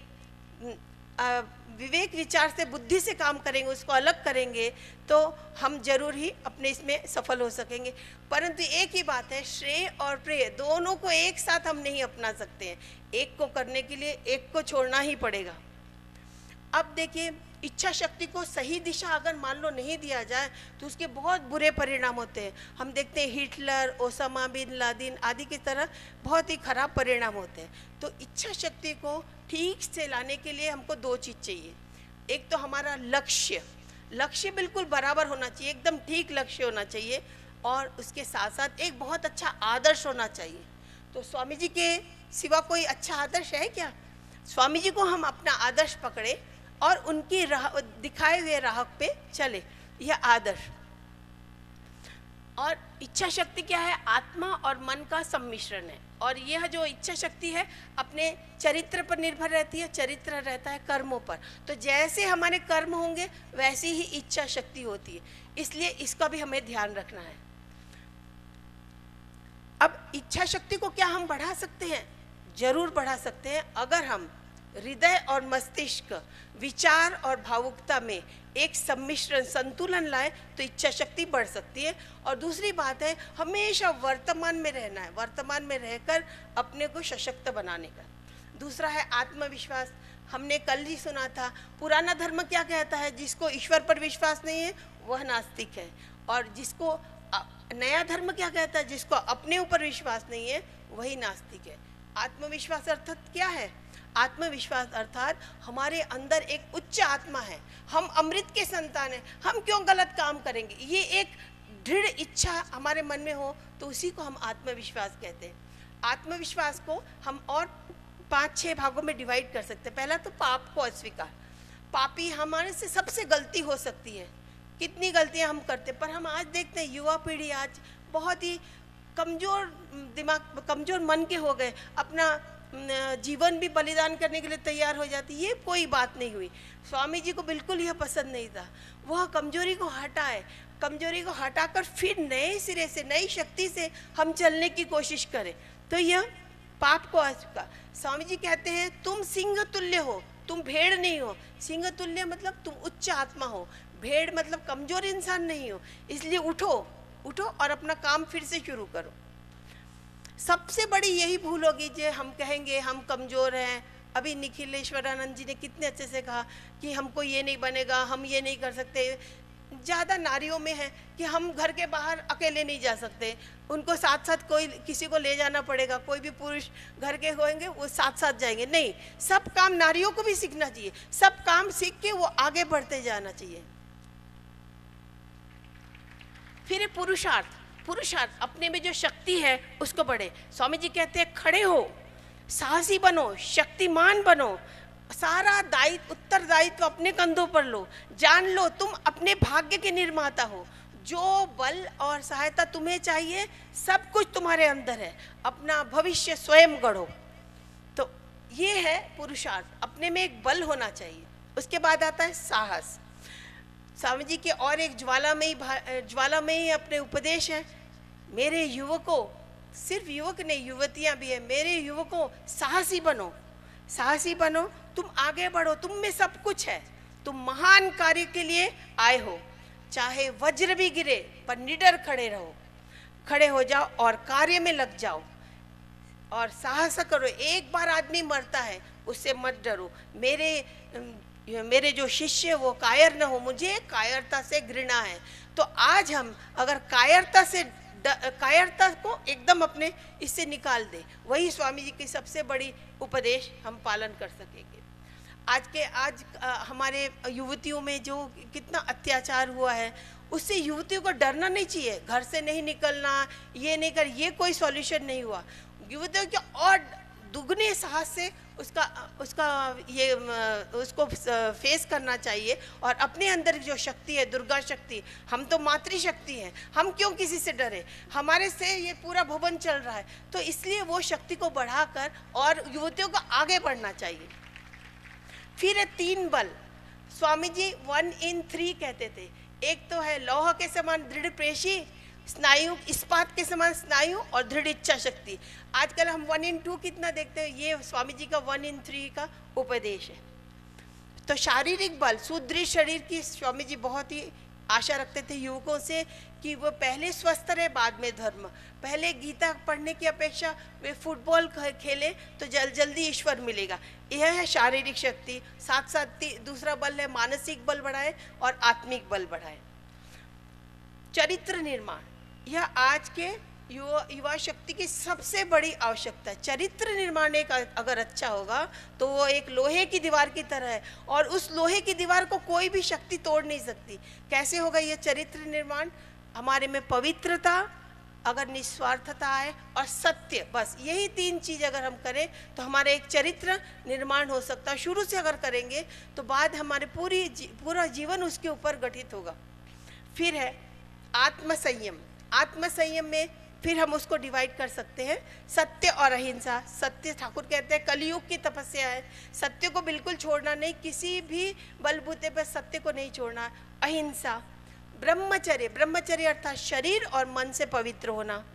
विवेक 1.80 2.16
विचार 2.16 2.50
से, 2.50 2.66
बुद्धि 2.66 3.00
से 3.00 3.14
काम 3.14 3.38
करेंगे, 3.40 3.70
उसको 3.72 3.94
अलग 3.94 4.24
करेंगे 4.26 4.70
तो 5.10 5.18
हम 5.60 5.78
ज़रूर 5.84 6.16
ही 6.16 6.30
अपने 6.46 6.70
इसमें 6.70 7.06
सफल 7.08 7.42
हो 7.42 7.50
सकेंगे। 7.50 7.94
परंतु 8.32 8.64
एक 8.64 8.96
ही 8.96 9.04
बात 9.04 9.32
है, 9.32 9.44
श्रेय 9.46 9.88
और 10.02 10.16
प्रेय 10.18 10.50
दोनों 10.58 10.96
को 10.96 11.10
एक 11.12 11.40
साथ 11.40 11.68
हम 11.68 11.78
नहीं 11.80 12.04
अपना 12.04 12.32
सकते 12.34 12.66
हैं। 12.66 12.78
एक 13.14 13.36
को 13.38 13.46
करने 13.48 13.82
के 13.82 13.96
लिए, 13.96 14.12
एक 14.12 14.52
को 14.54 14.62
छोड़ना 14.64 15.00
ही 15.00 15.16
पड़ेगा। 15.18 15.56
अब 16.74 16.94
देखिए 16.96 17.32
इच्छा 17.64 17.92
शक्ति 17.92 18.26
को 18.28 18.44
सही 18.46 18.80
दिशा 18.80 19.08
अगर 19.10 19.36
मान 19.36 19.58
लो 19.58 19.70
नहीं 19.72 19.98
दिया 19.98 20.24
जाए 20.24 20.50
तो 20.80 20.88
उसके 20.88 21.08
बहुत 21.10 21.42
बुरे 21.50 21.72
परिणाम 21.72 22.16
होते 22.16 22.42
हैं। 22.42 22.54
हम 22.78 22.92
देखते 22.92 23.22
हैं 23.22 23.30
हिटलर, 23.30 23.96
ओसामा 24.02 24.48
बिन 24.48 24.74
लादिन 24.76 25.18
आदि 25.24 25.46
की 25.46 25.58
तरह 25.60 25.88
बहुत 26.24 26.50
ही 26.50 26.58
खराब 26.60 26.94
परिणाम 26.96 27.34
होते 27.34 27.62
हैं। 27.62 28.00
तो 28.02 28.12
इच्छा 28.22 28.54
शक्ति 28.54 28.94
को 28.96 29.20
ठीक 29.50 29.84
से 29.84 30.08
लाने 30.08 30.38
के 30.38 30.52
लिए 30.52 30.70
हमको 30.70 30.96
दो 30.98 31.16
चीज़ 31.18 31.38
चाहिए। 31.38 31.74
एक 32.30 32.48
तो 32.52 32.58
हमारा 32.58 32.96
लक्ष्य 32.96 33.62
लक्ष्य 34.14 34.52
बिल्कुल 34.52 34.86
बराबर 34.86 35.28
होना 35.28 35.50
चाहिए, 35.50 35.72
एकदम 35.72 35.98
ठीक 36.00 36.32
लक्ष्य 36.32 36.64
होना 36.64 36.84
चाहिए 36.86 37.22
और 37.66 37.96
उसके 38.00 38.24
साथ 38.26 38.52
साथ 38.52 38.80
एक 38.80 39.00
बहुत 39.00 39.26
अच्छा 39.26 39.48
आदर्श 39.48 40.06
होना 40.08 40.28
चाहिए। 40.30 40.64
तो 41.14 41.22
स्वामी 41.24 41.56
जी 41.56 41.68
के 41.70 41.98
सिवा 42.34 42.60
कोई 42.62 42.84
अच्छा 42.86 43.16
आदर्श 43.16 43.54
है 43.54 43.68
क्या? 43.70 43.92
स्वामी 44.46 44.80
जी 44.80 44.90
को 44.90 45.04
हम 45.06 45.24
अपना 45.24 45.52
आदर्श 45.62 45.96
पकड़े 46.04 46.34
और 46.84 46.98
उनकी 46.98 47.46
राह, 47.46 47.80
दिखाए 47.80 48.40
हुए 48.40 48.60
राह 48.60 48.84
पे 48.84 49.16
चले। 49.34 49.64
यह 50.02 50.16
आदर्श 50.16 50.70
और 52.60 52.78
इच्छा 53.02 53.30
शक्ति 53.30 53.62
क्या 53.62 53.80
है? 53.80 53.98
आत्मा 54.08 54.48
और 54.48 54.78
मन 54.78 55.06
का 55.12 55.24
सम्मिश्रण 55.24 55.86
है। 55.86 56.00
और 56.22 56.38
यह 56.38 56.68
जो 56.68 56.86
इच्छा 56.86 57.14
शक्ति 57.16 57.50
है, 57.50 57.68
अपने 57.98 58.38
चरित्र 58.60 59.02
पर 59.02 59.18
निर्भर 59.18 59.50
रहती 59.50 59.80
है, 59.80 59.88
चरित्र 59.88 60.32
रहता 60.32 60.72
है 60.72 60.80
कर्मों 60.80 61.20
पर। 61.20 61.40
तो 61.68 61.76
जैसे 61.76 62.26
हमारे 62.26 62.60
कर्म 62.60 62.94
होंगे, 62.94 63.30
वैसी 63.56 63.88
ही 63.88 64.02
इच्छा 64.02 64.46
शक्ति 64.46 64.82
होती 64.82 65.16
है। 65.16 65.22
इसलिए 65.58 65.90
इसका 65.90 66.28
भी 66.28 66.40
हमें 66.40 66.66
ध्यान 66.66 66.94
रखना 66.94 67.22
है। 67.22 67.36
अब 69.82 70.12
इच्छा 70.16 70.46
शक्ति 70.46 70.78
को 70.78 70.90
क्या 70.90 71.06
हम 71.06 71.28
बढ़ा 71.28 71.54
सकते 71.54 71.86
हैं? 71.86 72.06
ज़रूर 72.58 72.90
बढ़ा 72.90 73.16
सकते 73.16 73.50
हैं। 73.50 73.74
अगर 73.74 74.06
हम 74.06 74.30
हृदय 74.78 75.26
और 75.30 75.46
मस्तिष्क, 75.46 76.28
विचार 76.60 77.14
और 77.14 77.42
भावुकता 77.42 78.00
में 78.00 78.24
एक 78.58 78.76
सम्मिश्रण 78.76 79.44
संतुलन 79.44 80.08
लाए 80.08 80.30
तो 80.30 80.64
इच्छा 80.64 80.90
शक्ति 80.90 81.26
बढ़ 81.26 81.48
सकती 81.48 81.84
है। 81.84 81.96
और 82.28 82.36
दूसरी 82.36 82.72
बात 82.72 83.04
है, 83.04 83.16
हमेशा 83.38 83.90
वर्तमान 83.90 84.56
में 84.56 84.72
रहना 84.72 85.02
है। 85.02 85.10
वर्तमान 85.10 85.64
में 85.64 85.80
रहकर 85.80 86.24
अपने 86.58 86.88
को 86.88 87.02
सशक्त 87.02 87.52
बनाने 87.52 87.88
का। 87.88 88.06
दूसरा 88.60 88.90
है 88.90 89.10
आत्मविश्वास। 89.14 89.94
हमने 90.30 90.58
कल 90.58 90.84
ही 90.86 90.96
सुना 90.96 91.28
था, 91.28 91.48
पुराना 91.80 92.14
धर्म 92.14 92.44
क्या 92.44 92.64
कहता 92.64 92.98
है? 92.98 93.16
जिसको 93.16 93.50
ईश्वर 93.50 93.80
पर 93.80 94.00
विश्वास 94.00 94.42
नहीं 94.46 94.62
है, 94.62 94.74
वह 95.06 95.24
नास्तिक 95.24 95.72
है। 95.78 95.92
और 96.30 96.48
जिसको 96.48 97.00
नया 97.74 98.04
धर्म 98.04 98.32
क्या 98.32 98.50
कहता 98.50 98.80
है? 98.80 98.88
जिसको 98.88 99.16
अपने 99.16 99.58
ऊपर 99.58 99.82
विश्वास 99.82 100.26
नहीं 100.30 100.50
है, 100.50 100.64
वही 100.92 101.16
नास्तिक 101.16 101.68
है। 101.68 101.78
आत्मविश्वास 102.18 102.90
अर्थात 102.90 103.18
क्या 103.34 103.48
है? 103.48 103.81
आत्मविश्वास 104.18 104.94
अर्थात 104.94 105.40
हमारे 105.64 106.02
अंदर 106.02 106.42
एक 106.44 106.76
उच्च 106.76 107.00
आत्मा 107.02 107.40
है। 107.42 107.60
हम 107.92 108.08
अमृत 108.18 108.52
के 108.56 108.66
संतान 108.66 109.12
हैं। 109.12 109.24
हम 109.44 109.60
क्यों 109.60 109.80
गलत 109.88 110.14
काम 110.18 110.40
करेंगे? 110.40 110.76
ये 110.76 111.02
एक 111.20 111.28
दृढ़ 111.86 112.06
इच्छा 112.06 112.52
हमारे 112.74 113.02
मन 113.04 113.20
में 113.20 113.34
हो 113.34 113.56
तो 113.80 113.88
उसी 113.88 114.10
को 114.10 114.24
हम 114.24 114.38
आत्मविश्वास 114.44 115.18
कहते 115.22 115.46
हैं। 115.46 115.56
आत्मविश्वास 116.06 116.80
को 116.80 117.02
हम 117.26 117.44
और 117.50 117.66
पाँच 118.32 118.58
छह 118.58 118.74
भागों 118.76 119.02
में 119.02 119.16
डिवाइड 119.18 119.52
कर 119.54 119.62
सकते 119.62 119.90
हैं। 119.90 119.96
पहला 119.96 120.18
तो 120.18 120.30
पाप 120.32 120.72
को 120.76 120.82
अस्वीकार। 120.82 121.32
पापी 121.94 122.30
हमारे 122.32 122.72
से 122.74 122.88
सबसे 122.90 123.24
गलती 123.26 123.60
हो 123.62 123.76
सकती 123.78 124.18
है। 124.18 124.28
कितनी 124.80 125.12
गलतियाँ 125.12 125.50
हम 125.50 125.60
करते 125.62 125.92
पर 125.94 126.10
हम 126.10 126.28
आज 126.28 126.46
देखते 126.48 126.80
हैं, 126.80 126.88
युवा 126.90 127.16
पीढ़ी 127.18 127.50
आज 127.54 127.80
बहुत 128.14 128.44
ही 128.44 128.60
कमज़ोर 129.18 129.66
दिमाग, 130.16 130.64
कमज़ोर 130.68 131.00
मन 131.02 131.26
के 131.26 131.36
हो 131.38 131.54
गए। 131.54 131.74
अपना 131.98 132.30
जीवन 132.74 133.58
भी 133.60 133.70
बलिदान 133.70 134.16
करने 134.16 134.42
के 134.42 134.48
लिए 134.48 134.58
तैयार 134.60 134.98
हो 134.98 135.06
जाती, 135.06 135.34
ये 135.36 135.54
कोई 135.66 135.86
बात 135.88 136.14
नहीं 136.18 136.34
हुई। 136.34 136.50
स्वामी 136.90 137.22
जी 137.22 137.32
को 137.32 137.44
बिल्कुल 137.44 137.80
यह 137.82 137.94
पसंद 137.94 138.32
नहीं 138.32 138.48
था। 138.50 138.66
वह 139.08 139.26
कमज़ोरी 139.34 139.76
को 139.76 139.88
हटाए, 139.90 140.44
कमज़ोरी 140.82 141.22
को 141.22 141.32
हटाकर 141.34 141.84
फिर 141.84 142.20
नए 142.20 142.58
सिरे 142.60 142.88
से, 142.88 143.04
नई 143.04 143.28
शक्ति 143.30 143.68
से 143.70 143.90
हम 144.18 144.32
चलने 144.34 144.70
की 144.70 144.84
कोशिश 144.86 145.26
करें। 145.34 145.54
तो 145.92 145.98
यह 145.98 146.22
पाप 146.82 147.06
को 147.12 147.22
का 147.56 147.68
स्वामी 147.96 148.26
जी 148.26 148.36
कहते 148.38 148.70
हैं, 148.70 148.90
तुम 149.04 149.22
सिंह 149.24 149.64
तुल्य 149.64 149.98
हो, 149.98 150.22
तुम 150.48 150.62
भेड़ 150.62 150.96
नहीं 150.96 151.20
हो। 151.20 151.36
सिंह 151.62 151.90
तुल्य 151.92 152.26
मतलब 152.26 152.54
तुम 152.66 152.74
उच्च 152.86 153.10
आत्मा 153.10 153.46
हो। 153.46 153.68
भेड़ 154.02 154.30
मतलब 154.36 154.66
कमज़ोर 154.68 155.06
इंसान 155.06 155.44
नहीं 155.44 155.72
हो। 155.72 155.80
इसलिए 156.12 156.38
उठो 156.40 156.88
उठो 157.26 157.44
और 157.44 157.72
अपना 157.72 157.94
काम 157.96 158.24
फिर 158.26 158.44
से 158.44 158.60
शुरू 158.60 158.86
करो। 158.94 159.12
सबसे 160.48 160.86
बड़ी 160.86 161.08
यही 161.08 161.38
भूल 161.38 161.66
होगी 161.66 161.90
जो 161.90 162.12
हम 162.12 162.32
कहेंगे, 162.32 162.80
हम 162.80 163.02
कमज़ोर 163.10 163.56
हैं। 163.56 163.84
अभी 164.16 164.34
निखिलेश्वरानंद 164.36 165.36
जी 165.36 165.46
ने 165.46 165.54
कितने 165.54 165.88
अच्छे 165.88 166.08
से 166.08 166.22
कहा 166.22 166.42
कि 166.82 166.94
हमको 166.94 167.24
ये 167.24 167.44
नहीं 167.44 167.58
बनेगा, 167.58 168.02
हम 168.04 168.26
ये 168.26 168.42
नहीं 168.42 168.58
कर 168.58 168.72
सकते। 168.74 169.20
ज़्यादा 169.86 170.18
नारियों 170.18 170.58
में 170.60 170.74
है 170.74 170.90
कि 171.18 171.24
हम 171.24 171.52
घर 171.52 171.72
के 171.72 171.86
बाहर 171.88 172.20
अकेले 172.32 172.64
नहीं 172.64 172.80
जा 172.80 172.96
सकते। 172.96 173.36
उनको 173.70 173.96
साथ 173.96 174.26
साथ 174.28 174.48
कोई, 174.50 174.68
किसी 174.68 175.08
को 175.08 175.18
ले 175.18 175.36
जाना 175.36 175.62
पड़ेगा। 175.62 175.98
कोई 175.98 176.20
भी 176.20 176.30
पुरुष 176.30 176.68
घर 177.02 177.18
के 177.18 177.30
होंगे, 177.30 177.68
वो 177.68 177.88
साथ 177.88 178.18
साथ 178.18 178.34
जाएँगे। 178.34 178.66
नहीं, 178.66 178.94
सब 179.20 179.48
काम 179.54 179.74
नारियों 179.74 180.12
को 180.12 180.24
भी 180.24 180.36
सीखना 180.36 180.70
चाहिए। 180.70 180.92
सब 181.12 181.44
काम 181.44 181.70
सीख 181.70 182.00
के 182.02 182.12
वो 182.12 182.26
आगे 182.26 182.64
बढ़ते 182.64 183.02
जाना 183.02 183.32
चाहिए। 183.32 183.64
फिर 186.68 186.88
पुरुषार्थ। 186.96 187.61
पुरुषार्थ, 187.86 188.32
अपने 188.42 188.70
में 188.70 188.82
जो 188.82 188.94
शक्ति 188.94 189.40
है, 189.40 189.78
उसको 189.82 190.04
बढ़े। 190.04 190.32
स्वामी 190.58 190.78
जी 190.78 190.90
कहते 190.90 191.20
हैं, 191.20 191.34
खड़े 191.34 191.62
हो, 191.62 191.92
साहसी 192.50 193.00
बनो, 193.00 193.36
शक्तिमान 193.36 194.24
बनो, 194.24 194.60
सारा 195.12 195.62
दायित्व 195.62 196.12
उत्तरदायित्व 196.12 196.86
अपने 196.86 197.12
कंधों 197.12 197.48
पर 197.48 197.64
लो। 197.64 197.88
जान 198.18 198.46
लो, 198.46 198.70
तुम 198.70 198.94
अपने 199.08 199.36
भाग्य 199.36 199.78
के 199.78 199.92
निर्माता 199.92 200.44
हो। 200.44 200.68
जो 201.04 201.46
बल 201.46 201.90
और 202.02 202.22
सहायता 202.22 202.66
तुम्हें 202.66 202.98
चाहिए, 202.98 203.48
सब 203.86 204.12
कुछ 204.12 204.28
तुम्हारे 204.34 204.66
अंदर 204.66 205.00
है। 205.00 205.18
अपना 205.46 205.84
भविष्य 205.84 206.36
स्वयं 206.36 206.84
गढ़ो। 206.84 207.10
तो 207.98 208.12
ये 208.54 208.80
है 208.80 209.18
पुरुषार्थ। 209.18 209.66
अपने 209.84 210.10
में 210.10 210.24
एक 210.24 210.44
बल 210.44 210.64
होना 210.64 210.90
चाहिए। 210.90 211.24
उसके 211.58 211.80
बाद 211.80 212.04
आता 212.04 212.24
है 212.24 212.34
साहस। 212.34 213.00
स्वामी 214.02 214.24
जी 214.24 214.38
के 214.38 214.50
और 214.50 214.80
एक 214.80 214.98
ज्वालामयी 214.98 215.56
ज्वालामयी 215.88 216.70
अपने 216.70 217.00
उपदेश 217.00 217.52
हैं। 217.52 217.90
मेरे 218.34 218.64
युवकों, 218.64 219.24
सिर्फ़ 219.74 220.10
युवक 220.10 220.42
नहीं, 220.42 220.66
युवतियाँ 220.66 221.16
भी 221.16 221.28
है। 221.28 221.40
मेरे 221.40 221.74
युवकों, 221.74 222.48
साहसी 222.48 223.00
बनो। 223.00 223.34
साहसी 223.90 224.36
बनो, 224.36 224.64
तुम 224.96 225.12
आगे 225.18 225.50
बढ़ो, 225.50 225.76
तुम 225.76 225.92
में 225.92 226.12
सब 226.12 226.44
कुछ 226.44 226.70
है। 226.70 226.86
तुम 227.26 227.36
महान 227.36 227.90
कार्य 227.90 228.26
के 228.26 228.44
लिए 228.44 228.74
आए 229.00 229.18
हो। 229.18 229.40
चाहे 229.92 230.30
वज्र 230.30 230.76
भी 230.76 230.90
गिरे, 230.90 231.44
पर 231.48 231.58
निडर 231.58 231.98
खड़े 231.98 232.30
रहो। 232.30 232.56
खड़े 233.30 233.48
हो 233.48 233.64
जाओ 233.64 233.90
और 234.00 234.16
कार्य 234.16 234.60
में 234.60 234.74
लग 234.74 234.98
जाओ। 234.98 235.24
और 236.34 236.50
साहस 236.50 237.00
करो, 237.00 237.28
एक 237.28 237.72
बार 237.72 237.90
आदमी 237.90 238.22
मरता 238.22 238.60
है 238.60 238.82
उससे 239.08 239.34
मत 239.34 239.62
डरो। 239.66 239.92
मेरे 240.16 240.66
मेरे 241.48 241.92
जो 241.92 242.08
शिष्य 242.10 242.54
वो 242.56 242.72
कायर 242.82 243.18
न 243.18 243.24
हो 243.24 243.40
मुझे 243.40 243.78
कायरता 243.90 244.42
से 244.42 244.60
घृणा 244.62 245.00
है। 245.02 245.18
तो 245.58 245.64
आज 245.64 246.12
हम 246.14 246.36
अगर 246.58 246.78
कायरता 246.92 247.44
से 247.44 247.64
कायरता 248.06 248.90
को 249.04 249.18
एकदम 249.30 249.62
अपने 249.62 249.92
इससे 250.24 250.46
निकाल 250.46 250.84
दे 250.92 251.04
वही 251.28 251.50
स्वामी 251.52 251.82
जी 251.82 251.92
की 251.98 252.08
सबसे 252.08 252.44
बड़ी 252.44 252.72
उपदेश 253.02 253.50
हम 253.66 253.82
पालन 253.86 254.16
कर 254.20 254.30
सकेंगे। 254.30 254.80
आज 255.50 255.68
के 255.68 255.84
आज 255.84 256.24
आ, 256.44 256.54
हमारे 256.64 257.10
युवतियों 257.30 257.82
में 257.82 258.02
जो 258.04 258.24
कितना 258.54 258.80
अत्याचार 258.90 259.50
हुआ 259.50 259.74
है 259.74 259.94
उससे 260.32 260.56
युवतियों 260.56 261.02
को 261.02 261.12
डरना 261.12 261.50
नहीं 261.50 261.66
चाहिए 261.66 262.02
घर 262.08 262.24
से 262.24 262.42
नहीं 262.42 262.64
निकलना 262.64 263.28
ये 263.58 263.78
नहीं 263.78 263.92
कर 263.92 264.08
ये 264.18 264.30
कोई 264.32 264.54
सॉल्यूशन 264.54 265.06
नहीं 265.06 265.24
हुआ। 265.24 265.44
युवतियों 265.92 266.26
के 266.26 266.38
और 266.60 266.78
दुगने 267.34 267.74
साहस 267.74 268.10
से 268.16 268.30
उसका 268.62 268.84
उसका 269.22 269.48
ये 269.90 270.14
उसको 270.78 271.06
फेस 271.06 271.86
करना 271.90 272.16
चाहिए 272.18 272.58
और 272.84 272.96
अपने 273.02 273.28
अंदर 273.30 273.58
जो 273.60 273.76
शक्ति 273.78 274.16
है, 274.16 274.26
दुर्गा 274.28 274.60
शक्ति, 274.62 275.02
हम 275.32 275.44
तो 275.46 275.60
मातृशक्ति 275.60 276.34
हैं। 276.36 276.54
हम 276.76 276.92
क्यों 276.92 277.12
किसी 277.14 277.40
से 277.40 277.52
डरे? 277.54 277.84
हमारे 278.14 278.50
से 278.50 278.76
ये 278.78 278.94
पूरा 279.04 279.24
भुवन 279.26 279.58
चल 279.58 279.78
रहा 279.78 279.96
है। 279.96 280.06
तो 280.34 280.40
इसलिए 280.42 280.82
वो 280.84 281.02
शक्ति 281.04 281.36
को 281.36 281.50
बढ़ाकर 281.52 282.12
और 282.36 282.64
युवतियों 282.74 283.10
को 283.10 283.20
आगे 283.34 283.60
बढ़ना 283.60 283.92
चाहिए। 283.94 284.28
फिर 285.60 285.78
है 285.78 285.86
तीन 285.98 286.28
बल। 286.30 286.50
Swami 287.12 287.50
ji 287.52 287.72
one 287.88 288.14
in 288.24 288.42
three 288.52 288.74
कहते 288.76 289.10
थे। 289.18 289.30
एक 289.64 289.90
तो 289.90 290.02
है 290.02 290.18
लौह 290.20 290.52
के 290.54 290.68
समान 290.70 291.02
दृढ़ 291.04 291.30
प्रेशी 291.32 291.84
स्नायु, 292.28 292.76
इस्पात 292.90 293.32
के 293.36 293.44
समान 293.44 293.74
स्नायु 293.74 294.18
और 294.34 294.44
दृढ़ 294.44 294.68
इच्छा 294.68 294.96
शक्ति। 294.98 295.38
आजकल 295.76 296.08
हम 296.08 296.26
वन 296.26 296.44
इन 296.44 296.58
टू 296.58 296.76
कितना 296.78 297.12
देखते 297.12 297.42
हैं? 297.42 297.56
ये 297.58 297.78
स्वामी 297.84 298.14
जी 298.14 298.26
का 298.26 298.38
वन 298.38 298.66
इन 298.66 298.80
थ्री 298.88 299.08
का 299.10 299.28
उपदेश 299.58 300.10
है। 300.10 300.20
तो 301.28 301.36
शारीरिक 301.38 302.00
बल, 302.00 302.18
सुदृढ़ 302.20 302.66
शरीर 302.68 303.02
की 303.02 303.22
स्वामी 303.24 303.64
जी 303.64 303.76
बहुत 303.78 304.12
ही 304.12 304.24
आशा 304.72 304.96
रखते 304.96 305.22
थे 305.22 305.36
युवकों 305.36 305.78
से 305.80 306.04
कि 306.44 306.54
वो 306.56 306.70
पहले 306.74 307.12
स्वस्थ 307.12 307.50
रहे 307.50 307.68
बाद 307.70 308.00
में 308.02 308.12
धर्म। 308.18 308.48
पहले 308.84 309.12
गीता 309.14 309.52
पढ़ने 309.68 309.94
की 309.94 310.06
अपेक्षा 310.06 310.52
वे 310.84 310.94
फुटबॉल 310.94 311.48
खेले 311.58 312.10
तो 312.40 312.46
जल, 312.46 312.72
जल्दी 312.72 313.02
ईश्वर 313.02 313.42
मिलेगा। 313.42 313.80
यह 314.12 314.32
है 314.32 314.46
शारीरिक 314.46 314.98
शक्ति। 314.98 315.42
साथ 315.62 315.90
साथ 315.90 316.24
दूसरा 316.46 316.76
बल 316.76 317.00
है 317.00 317.08
मानसिक 317.12 317.66
बल 317.66 317.82
बढ़ाए 317.82 318.14
और 318.42 318.60
आत्मिक 318.64 319.10
बल 319.10 319.26
बढ़ाए। 319.26 319.58
चरित्र 321.16 321.58
निर्माण। 321.62 322.02
यह 322.48 322.64
आज 322.64 323.10
के 323.10 323.30
युवा 323.72 324.06
युवा 324.12 324.36
शक्ति 324.38 324.74
की 324.74 324.86
सबसे 324.88 325.44
बड़ी 325.44 325.72
आवश्यकता 325.74 326.32
है 326.32 326.42
चरित्र 326.42 326.96
निर्माण 326.96 327.36
एक 327.36 327.52
अगर 327.52 327.98
अच्छा 327.98 328.28
होगा 328.28 328.64
तो 329.00 329.08
वो 329.08 329.28
एक 329.28 329.50
लोहे 329.50 329.86
की 329.86 330.00
दीवार 330.00 330.30
की 330.30 330.44
तरह 330.44 330.68
है। 330.68 330.84
और 331.10 331.28
उस 331.28 331.50
लोहे 331.52 331.80
की 331.82 331.94
दीवार 331.94 332.26
को 332.26 332.38
कोई 332.48 332.70
भी 332.70 332.82
शक्ति 332.82 333.18
तोड़ 333.18 333.44
नहीं 333.46 333.60
सकती। 333.60 333.98
कैसे 334.32 334.58
होगा 334.58 334.80
ये 334.80 334.96
चरित्र 334.98 335.40
निर्माण? 335.48 335.90
हमारे 336.36 336.68
में 336.68 336.82
पवित्रता 336.88 337.56
अगर 338.26 338.48
निस्वार्थता 338.48 339.28
आए 339.30 339.54
और 339.78 339.86
सत्य 339.86 340.48
बस 340.54 340.76
यही 340.82 341.08
तीन 341.10 341.40
चीज़ 341.40 341.64
अगर 341.64 341.84
हम 341.84 341.96
करें 342.04 342.28
तो 342.56 342.64
हमारा 342.64 342.92
एक 342.92 343.06
चरित्र 343.06 343.60
निर्माण 343.88 344.30
हो 344.30 344.40
सकता। 344.42 344.72
है 344.72 344.78
शुरू 344.78 345.04
से 345.04 345.18
अगर 345.18 345.38
करेंगे 345.38 345.82
तो 346.18 346.24
बाद 346.24 346.56
हमारे 346.56 346.86
पूरी 346.88 347.28
जी, 347.30 347.48
पूरा 347.64 347.86
जीवन 347.88 348.24
उसके 348.24 348.50
ऊपर 348.50 348.76
गठित 348.80 349.14
होगा। 349.14 349.36
फिर 350.18 350.36
है 350.36 350.56
आत्मसंयम। 351.16 351.98
आत्मसंयम 352.34 353.06
में 353.06 353.28
फिर 353.64 353.80
हम 353.80 353.94
उसको 353.94 354.18
डिवाइड 354.18 354.58
कर 354.58 354.68
सकते 354.68 355.06
हैं। 355.06 355.48
सत्य 355.50 355.90
और 355.90 356.12
अहिंसा। 356.12 356.60
सत्य 356.82 357.14
ठाकुर 357.14 357.44
कहते 357.44 357.76
हैं, 357.76 357.86
कलयुग 357.86 358.28
की 358.28 358.38
तपस्या 358.38 358.88
है। 358.88 359.12
सत्य 359.34 359.70
को 359.70 359.82
बिल्कुल 359.82 360.16
छोड़ना 360.16 360.56
नहीं, 360.56 360.74
किसी 360.74 361.22
भी 361.22 361.56
बलबूते 361.82 362.30
पर 362.30 362.44
सत्य 362.44 362.80
को 362.80 362.92
नहीं 362.92 363.12
छोड़ना। 363.12 363.52
अहिंसा। 363.84 364.42
ब्रह्मचर्य। 365.00 365.68
ब्रह्मचर्य 365.68 366.26
अर्थात 366.26 366.56
शरीर 366.56 367.04
और 367.04 367.26
मन 367.26 367.52
से 367.52 367.66
पवित्र 367.66 368.10
होना। 368.10 368.46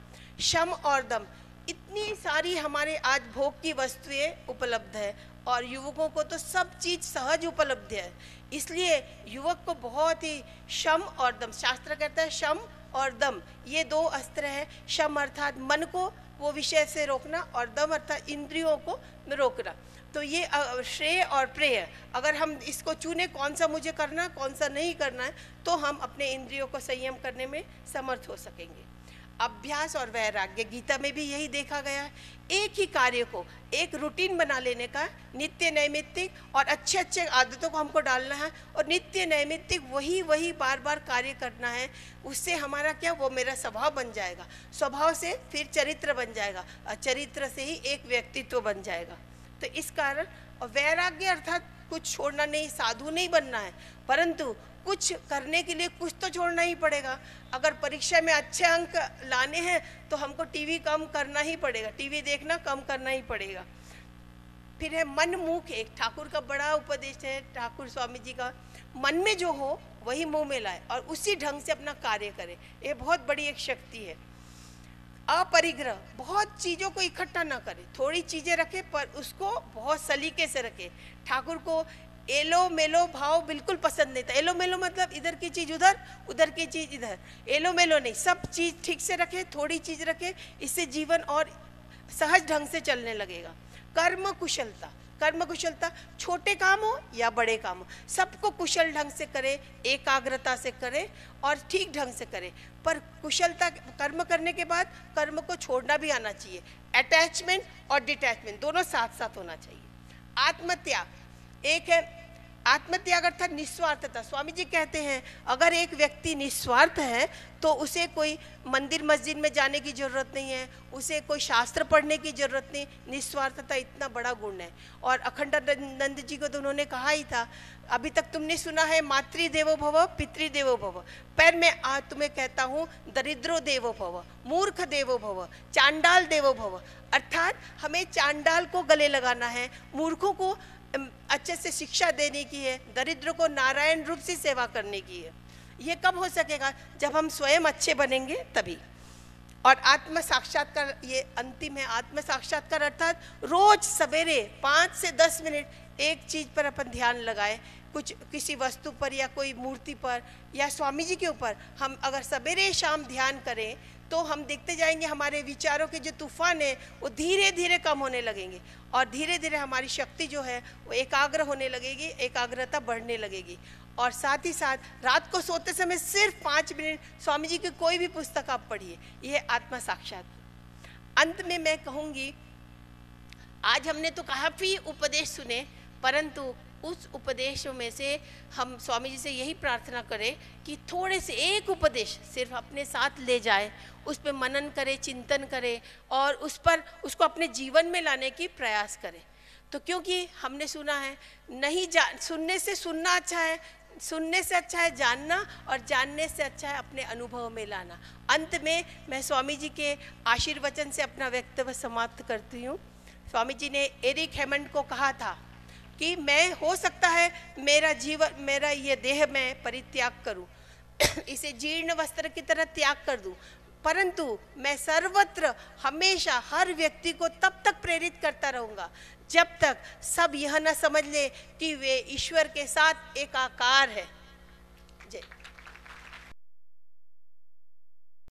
शम 0.40 0.72
और 0.72 1.02
दम। 1.02 1.26
इतनी 1.68 2.14
सारी 2.14 2.56
हमारे 2.56 2.96
आज 2.96 3.22
भोग 3.34 3.60
की 3.62 3.72
वस्तुएँ 3.72 4.32
उपलब्ध 4.48 4.96
है 4.96 5.16
और 5.46 5.64
युवकों 5.64 6.08
को 6.08 6.22
तो 6.22 6.38
सब 6.38 6.78
चीज़ 6.78 7.00
सहज 7.00 7.46
उपलब्ध 7.46 7.92
है। 7.92 8.12
इसलिए 8.52 9.24
युवक 9.28 9.62
को 9.66 9.74
बहुत 9.74 10.24
ही 10.24 10.42
शम 10.70 11.02
और 11.18 11.38
दम। 11.38 11.52
शास्त्र 11.52 11.94
कहता 11.94 12.22
है, 12.22 12.30
शम 12.30 12.60
और 12.94 13.16
दम। 13.18 13.40
ये 13.68 13.84
दो 13.84 14.02
अस्त्र 14.02 14.44
है, 14.46 14.66
शम 14.88 15.20
अर्थात 15.20 15.58
मन 15.60 15.86
को, 15.92 16.06
वो 16.38 16.52
विषय 16.52 16.84
से 16.84 17.04
रोकना 17.06 17.40
और 17.54 17.68
दम 17.76 17.94
अर्थात 17.94 18.28
इंद्रियों 18.28 18.76
को 18.78 18.98
रोकना। 19.32 19.74
तो 20.14 20.22
ये 20.22 20.48
श्रेय 20.86 21.22
और 21.22 21.46
प्रेय। 21.46 21.86
अगर 22.14 22.34
हम 22.34 22.52
इसको 22.64 22.94
चुने, 22.94 23.26
कौन 23.28 23.54
सा 23.54 23.68
मुझे 23.68 23.92
करना, 23.92 24.26
कौन 24.30 24.54
सा 24.54 24.68
नहीं 24.68 24.94
करना 24.94 25.24
है 25.24 25.34
तो 25.64 25.76
हम 25.76 25.96
अपने 25.98 26.32
इंद्रियों 26.32 26.66
को 26.66 26.80
संयम 26.80 27.14
करने 27.22 27.46
में 27.46 27.62
समर्थ 27.92 28.28
हो 28.28 28.36
सकेंगे। 28.38 28.84
अभ्यास 29.40 29.96
और 29.96 30.10
वैराग्य 30.10 30.64
गीता 30.64 30.98
में 30.98 31.12
भी 31.14 31.22
यही 31.22 31.48
देखा 31.48 31.80
गया 31.80 32.02
है। 32.02 32.34
एक 32.52 32.78
ही 32.78 32.84
कार्य 32.86 33.24
को, 33.24 33.44
एक 33.74 33.94
रूटीन 33.94 34.36
बना 34.36 34.58
लेने 34.58 34.86
का, 34.86 35.04
नित्य 35.36 35.70
नैमित्तिक 35.70 36.56
और 36.56 36.66
अच्छे 36.66 36.98
अच्छे 36.98 37.24
आदतों 37.26 37.70
को 37.70 37.78
हमको 37.78 38.00
डालना 38.00 38.34
है 38.34 38.50
और 38.76 38.86
नित्य 38.86 39.26
नैमित्तिक 39.26 39.90
वही 39.90 40.20
वही 40.22 40.52
बार 40.54 40.80
बार 40.80 40.98
कार्य 41.08 41.32
करना 41.32 41.68
है, 41.68 41.88
उससे 42.24 42.54
हमारा 42.54 42.92
क्या, 42.92 43.12
वो 43.12 43.30
मेरा 43.30 43.54
स्वभाव 43.54 43.94
बन 43.94 44.12
जाएगा। 44.12 44.46
स्वभाव 44.72 45.14
से 45.14 45.32
फिर 45.52 45.66
चरित्र 45.72 46.14
बन 46.14 46.32
जाएगा, 46.32 46.64
और 46.88 46.94
चरित्र 46.96 47.48
से 47.48 47.64
ही 47.64 47.74
एक 47.84 48.06
व्यक्तित्व 48.06 48.60
बन 48.60 48.82
जाएगा। 48.82 49.18
तो 49.60 49.66
इस 49.74 49.90
कारण 49.90 50.26
वैराग्य 50.64 51.26
अर्थात 51.26 51.72
कुछ 51.90 52.10
छोड़ना 52.12 52.44
नहीं, 52.46 52.68
साधु 52.68 53.10
नहीं 53.10 53.28
बनना 53.28 53.58
है, 53.58 53.72
परंतु 54.08 54.54
कुछ 54.86 55.12
करने 55.30 55.62
के 55.62 55.74
लिए 55.74 55.88
कुछ 56.00 56.14
तो 56.20 56.28
छोड़ना 56.28 56.62
ही 56.62 56.74
पड़ेगा। 56.76 57.18
अगर 57.54 57.72
परीक्षा 57.82 58.20
में 58.20 58.32
अच्छे 58.32 58.64
अंक 58.64 58.96
लाने 59.24 59.60
हैं 59.60 59.80
तो 60.10 60.16
हमको 60.16 60.44
टीवी 60.46 60.78
कम 60.80 61.04
करना 61.14 61.40
ही 61.40 61.56
पड़ेगा। 61.56 61.90
टीवी 61.98 62.20
देखना 62.22 62.56
कम 62.58 62.80
करना 62.88 63.10
ही 63.10 63.22
पड़ेगा। 63.24 63.64
फिर 64.80 64.94
है 64.94 65.04
मन 65.06 65.34
मुख 65.38 65.70
एक। 65.72 65.90
ठाकुर 65.98 66.28
का 66.28 66.40
बड़ा 66.42 66.72
उपदेश 66.74 67.24
है, 67.24 67.40
ठाकुर 67.54 67.88
स्वामी 67.88 68.18
जी 68.18 68.32
का। 68.32 68.52
मन 68.96 69.16
में 69.16 69.36
जो 69.36 69.52
हो, 69.52 69.80
वही 70.04 70.24
मुँह 70.24 70.44
में 70.44 70.60
लाए 70.60 70.80
और 70.90 71.00
उसी 71.08 71.34
ढंग 71.36 71.60
से 71.62 71.72
अपना 71.72 71.92
कार्य 72.02 72.30
करे। 72.36 72.56
ये 72.84 72.94
बहुत 72.94 73.26
बड़ी 73.28 73.44
एक 73.44 73.58
शक्ति 73.58 73.98
है। 73.98 74.16
अपरिग्रह। 75.30 75.98
बहुत 76.16 76.56
चीज़ों 76.60 76.90
को 76.90 77.00
इकट्ठा 77.00 77.42
ना 77.42 77.58
करे। 77.58 77.84
थोड़ी 77.98 78.20
चीज़ें 78.22 78.54
रखे, 78.56 78.82
पर 78.84 79.08
उसको 79.16 79.50
बहुत 79.74 80.00
सलीके 80.00 80.46
से 80.46 80.62
रखे। 80.62 80.90
ठाकुर 81.26 81.56
को 81.58 81.82
एलो 82.30 82.68
मेलो 82.68 83.04
भाव 83.06 83.44
बिल्कुल 83.46 83.76
पसंद 83.78 84.12
नहीं 84.12 84.22
था। 84.24 84.34
एलो 84.34 84.54
मेलो 84.54 84.78
मतलब 84.78 85.12
इधर 85.12 85.34
की 85.34 85.48
चीज़ 85.50 85.72
उधर 85.72 85.98
उधर 86.28 86.50
की 86.50 86.66
चीज़ 86.66 86.94
इधर। 86.94 87.18
एलो 87.48 87.72
मेलो 87.72 87.98
नहीं, 87.98 88.12
सब 88.14 88.42
चीज़ 88.44 88.74
ठीक 88.84 89.00
से 89.00 89.16
रखे, 89.16 89.44
थोड़ी 89.54 89.78
चीज़ 89.80 90.02
रखे, 90.04 90.34
इससे 90.62 90.86
जीवन 90.88 91.20
और 91.20 91.50
सहज 92.10 92.48
ढंग 92.48 92.68
से 92.68 92.80
चलने 92.82 93.14
लगेगा। 93.14 93.54
कर्म 93.96 94.30
कुशलता 94.32 94.92
कर्म 95.20 95.44
कुशलता, 95.44 95.90
छोटे 96.20 96.54
काम 96.54 96.80
हो 96.80 96.98
या 97.14 97.28
बड़े 97.30 97.56
काम 97.56 97.78
हो, 97.78 97.86
सबको 98.08 98.50
कुशल 98.52 98.90
ढंग 98.92 99.10
से 99.10 99.26
करे, 99.26 99.52
एकाग्रता 99.86 100.56
से 100.56 100.70
करे 100.72 101.08
और 101.44 101.60
ठीक 101.70 101.92
ढंग 101.92 102.12
से 102.12 102.24
करे। 102.26 102.52
पर 102.84 102.98
कुशलता, 103.22 103.68
कर्म 103.70 104.22
करने 104.24 104.52
के 104.52 104.64
बाद 104.64 104.90
कर्म 105.16 105.40
को 105.40 105.56
छोड़ना 105.56 105.96
भी 105.96 106.10
आना 106.10 106.32
चाहिए। 106.32 106.62
अटैचमेंट 106.94 107.62
और 107.90 108.04
डिटैचमेंट 108.04 108.60
दोनों 108.60 108.82
साथ 108.84 109.18
साथ 109.18 109.36
होना 109.36 109.56
चाहिए। 109.56 109.80
आत्मत्याग 110.38 111.06
एक 111.66 111.88
है 111.90 112.04
आत्मत्याग 112.66 113.24
अर्थात 113.24 113.52
निस्वार्थता। 113.52 114.22
स्वामी 114.22 114.52
जी 114.52 114.64
कहते 114.66 115.02
हैं, 115.02 115.22
अगर 115.46 115.72
एक 115.74 115.92
व्यक्ति 115.94 116.34
निस्वार्थ 116.36 116.98
है 117.00 117.28
तो 117.62 117.72
उसे 117.74 118.06
कोई 118.08 118.36
मंदिर 118.66 119.02
मस्जिद 119.04 119.36
में 119.38 119.52
जाने 119.52 119.80
की 119.80 119.92
ज़रूरत 119.92 120.32
नहीं 120.34 120.50
है, 120.50 120.68
उसे 120.92 121.20
कोई 121.22 121.40
शास्त्र 121.40 121.84
पढ़ने 121.84 122.16
की 122.18 122.32
ज़रूरत 122.32 122.70
नहीं, 122.72 122.86
निस्वार्थता 123.10 123.74
इतना 123.76 124.08
बड़ा 124.08 124.32
गुण 124.34 124.60
है। 124.60 124.68
और 125.02 125.18
अखंडानंद 125.20 126.24
जी 126.28 126.36
को 126.36 126.48
तो 126.48 126.58
उन्होंने 126.58 126.84
कहा 126.86 127.08
ही 127.08 127.24
था, 127.24 127.46
अभी 127.90 128.10
तक 128.10 128.24
तुमने 128.32 128.56
सुना 128.56 128.82
है 128.84 129.00
मातृ 129.04 129.48
देवो 129.48 129.76
भव 129.76 130.04
पितृ 130.18 130.48
देवो 130.50 130.76
भव। 130.76 131.02
पर 131.38 131.56
मैं 131.56 131.72
आज 131.82 132.02
तुम्हें 132.10 132.30
कहता 132.30 132.62
हूँ, 132.64 132.86
दरिद्रो 133.14 133.58
देवो 133.62 133.92
भव, 133.92 134.22
मूर्ख 134.46 134.80
देवो 134.88 135.18
भव, 135.18 135.46
चांडाल 135.74 136.26
देवो 136.26 136.52
भव। 136.54 136.80
अर्थात 137.14 137.54
हमें 137.80 138.04
चांडाल 138.04 138.66
को 138.66 138.82
गले 138.84 139.08
लगाना 139.08 139.46
है, 139.48 139.70
मूर्खों 139.94 140.32
को 140.32 140.56
अच्छे 140.94 141.56
से 141.56 141.70
शिक्षा 141.72 142.10
देने 142.10 142.44
की 142.44 142.58
है, 142.58 142.76
दरिद्र 142.96 143.32
को 143.32 143.46
नारायण 143.46 144.04
रूप 144.04 144.18
से 144.18 144.36
सेवा 144.36 144.66
करने 144.66 145.00
की 145.00 145.20
है। 145.20 145.32
ये 145.80 145.94
कब 146.04 146.18
हो 146.18 146.28
सकेगा? 146.28 146.72
जब 147.00 147.16
हम 147.16 147.28
स्वयं 147.28 147.60
अच्छे 147.62 147.94
बनेंगे 147.94 148.36
तभी। 148.54 148.76
और 149.64 149.76
आत्म 149.86 150.20
साक्षात्कार 150.20 150.94
ये 151.04 151.20
अंतिम 151.38 151.76
है 151.76 151.84
आत्म 151.84 152.20
साक्षात्कार 152.20 152.82
अर्थात 152.82 153.22
रोज 153.44 153.82
सवेरे 153.82 154.40
पाँच 154.62 154.94
से 154.94 155.10
दस 155.12 155.40
मिनट 155.44 156.00
एक 156.00 156.22
चीज़ 156.28 156.46
पर 156.56 156.64
अपन 156.64 156.90
ध्यान 156.90 157.16
लगाए। 157.18 157.58
कुछ, 157.92 158.12
किसी 158.32 158.54
वस्तु 158.54 158.90
पर 158.90 159.12
या 159.12 159.26
कोई 159.26 159.52
मूर्ति 159.54 159.94
पर 159.94 160.22
या 160.54 160.68
स्वामी 160.68 161.04
जी 161.04 161.16
के 161.16 161.26
ऊपर 161.26 161.56
हम 161.78 161.98
अगर 162.04 162.22
सवेरे 162.22 162.72
शाम 162.72 163.02
ध्यान 163.04 163.40
करें 163.44 163.76
तो 164.10 164.20
हम 164.20 164.44
देखते 164.44 164.76
जाएँगे 164.76 165.06
हमारे 165.06 165.42
विचारों 165.42 165.86
के 165.88 165.98
जो 165.98 166.10
तूफ़ान 166.10 166.62
है, 166.62 166.78
वो 167.00 167.08
धीरे 167.08 167.52
धीरे 167.52 167.78
कम 167.78 167.98
होने 167.98 168.20
लगेंगे। 168.20 168.60
और 168.94 169.08
धीरे 169.08 169.38
धीरे 169.38 169.56
हमारी 169.56 169.88
शक्ति 169.88 170.26
जो 170.26 170.42
है, 170.42 170.62
वो 170.86 170.92
एकाग्र 170.92 171.40
होने 171.40 171.68
लगेगी, 171.68 172.04
एकाग्रता 172.04 172.80
बढ़ने 172.80 173.16
लगेगी। 173.16 173.58
और 173.98 174.12
साथ 174.12 174.38
ही 174.46 174.52
साथ, 174.52 174.76
रात 175.04 175.30
को 175.32 175.40
सोते 175.40 175.72
समय 175.72 175.98
सिर्फ़ 175.98 176.34
पाँच 176.44 176.72
मिनट 176.72 177.00
स्वामी 177.22 177.48
जी 177.48 177.58
की 177.58 177.70
कोई 177.70 177.98
भी 177.98 178.08
पुस्तक 178.08 178.44
आप 178.50 178.66
पढ़िए 178.70 178.98
यह 179.24 179.46
आत्मा 179.50 179.78
साक्षात। 179.78 180.24
अंत 181.18 181.44
में 181.46 181.58
मैं 181.58 181.84
कहूँगी, 181.84 182.34
आज 183.64 183.88
हमने 183.88 184.10
तो 184.10 184.22
काफ़ी 184.22 184.76
उपदेश 184.76 185.28
सुने। 185.28 185.66
परंतु 186.02 186.54
उस 186.86 187.08
उपदेश 187.14 187.66
में 187.68 187.90
से 187.90 188.18
हम 188.54 188.76
स्वामी 188.78 189.10
जी 189.10 189.18
से 189.18 189.30
यही 189.30 189.54
प्रार्थना 189.56 190.02
करें 190.02 190.34
कि 190.66 190.76
थोड़े 190.92 191.20
से 191.20 191.32
एक 191.46 191.70
उपदेश 191.70 192.18
सिर्फ़ 192.34 192.54
अपने 192.54 192.84
साथ 192.84 193.20
ले 193.20 193.38
जाए, 193.40 193.70
उस 194.06 194.18
पर 194.18 194.32
मनन 194.34 194.70
करें, 194.76 194.96
चिंतन 194.98 195.46
करें 195.50 195.80
और 196.10 196.34
उस 196.36 196.58
पर 196.58 196.82
उसको 197.04 197.24
अपने 197.24 197.48
जीवन 197.50 197.86
में 197.86 198.00
लाने 198.02 198.30
की 198.30 198.46
प्रयास 198.48 198.96
करें। 199.02 199.22
तो 199.72 199.78
क्योंकि 199.78 200.26
हमने 200.42 200.66
सुना 200.68 200.94
है, 200.94 201.16
नहीं 201.50 201.86
जा, 201.88 202.04
सुनने 202.18 202.58
से 202.58 202.74
सुनना 202.74 203.14
अच्छा 203.16 203.38
है, 203.38 203.58
सुनने 204.00 204.42
से 204.42 204.54
अच्छा 204.54 204.80
है 204.80 204.94
जानना 204.96 205.36
और 205.68 205.84
जानने 205.88 206.28
से 206.28 206.42
अच्छा 206.42 206.68
है 206.68 206.78
अपने 206.78 207.02
अनुभव 207.04 207.48
में 207.50 207.66
लाना। 207.66 207.98
अंत 208.30 208.60
में 208.64 208.84
मैं 209.08 209.20
स्वामी 209.22 209.56
जी 209.56 209.68
के 209.70 209.96
आशीर्वचन 210.26 210.90
से 210.90 211.02
अपना 211.02 211.28
वक्तव्य 211.28 211.74
समाप्त 211.74 212.22
करती 212.28 212.64
हूँ। 212.64 212.78
स्वामी 213.30 213.54
जी 213.54 213.70
ने 213.70 213.84
एरिक 214.04 214.34
हेमंड 214.34 214.70
को 214.70 214.82
कहा 214.84 215.12
था 215.12 215.36
कि 215.98 216.16
मैं, 216.16 216.52
हो 216.52 216.76
सकता 216.76 217.08
है 217.08 217.54
मेरा 217.58 217.92
जीवन, 217.92 218.30
मेरा 218.38 218.70
ये 218.70 218.96
देह 218.96 219.26
मैं 219.26 219.62
परित्याग 219.62 220.12
करूँ। 220.24 220.46
इसे 221.28 221.52
जीर्ण 221.52 221.92
वस्त्र 221.92 222.28
की 222.28 222.40
तरह 222.40 222.64
त्याग 222.64 222.96
कर 223.06 223.20
दूँ। 223.20 223.34
परंतु 223.84 224.38
मैं 224.56 224.76
सर्वत्र, 224.76 225.54
हमेशा 225.82 226.42
हर 226.50 226.72
व्यक्ति 226.72 227.12
को 227.12 227.28
तब 227.28 227.62
तक 227.64 227.74
प्रेरित 227.82 228.14
करता 228.22 228.50
रहूँगा, 228.50 228.90
जब 229.30 229.46
तक 229.60 229.76
सब 230.02 230.32
यह 230.34 230.58
न 230.58 230.72
समझ 230.72 231.04
ले 231.04 231.28
कि 231.28 231.74
वे 231.74 232.06
ईश्वर 232.08 232.48
के 232.48 232.66
साथ 232.66 233.18
एक 233.18 233.36
आकार 233.36 233.88
है। 233.88 234.06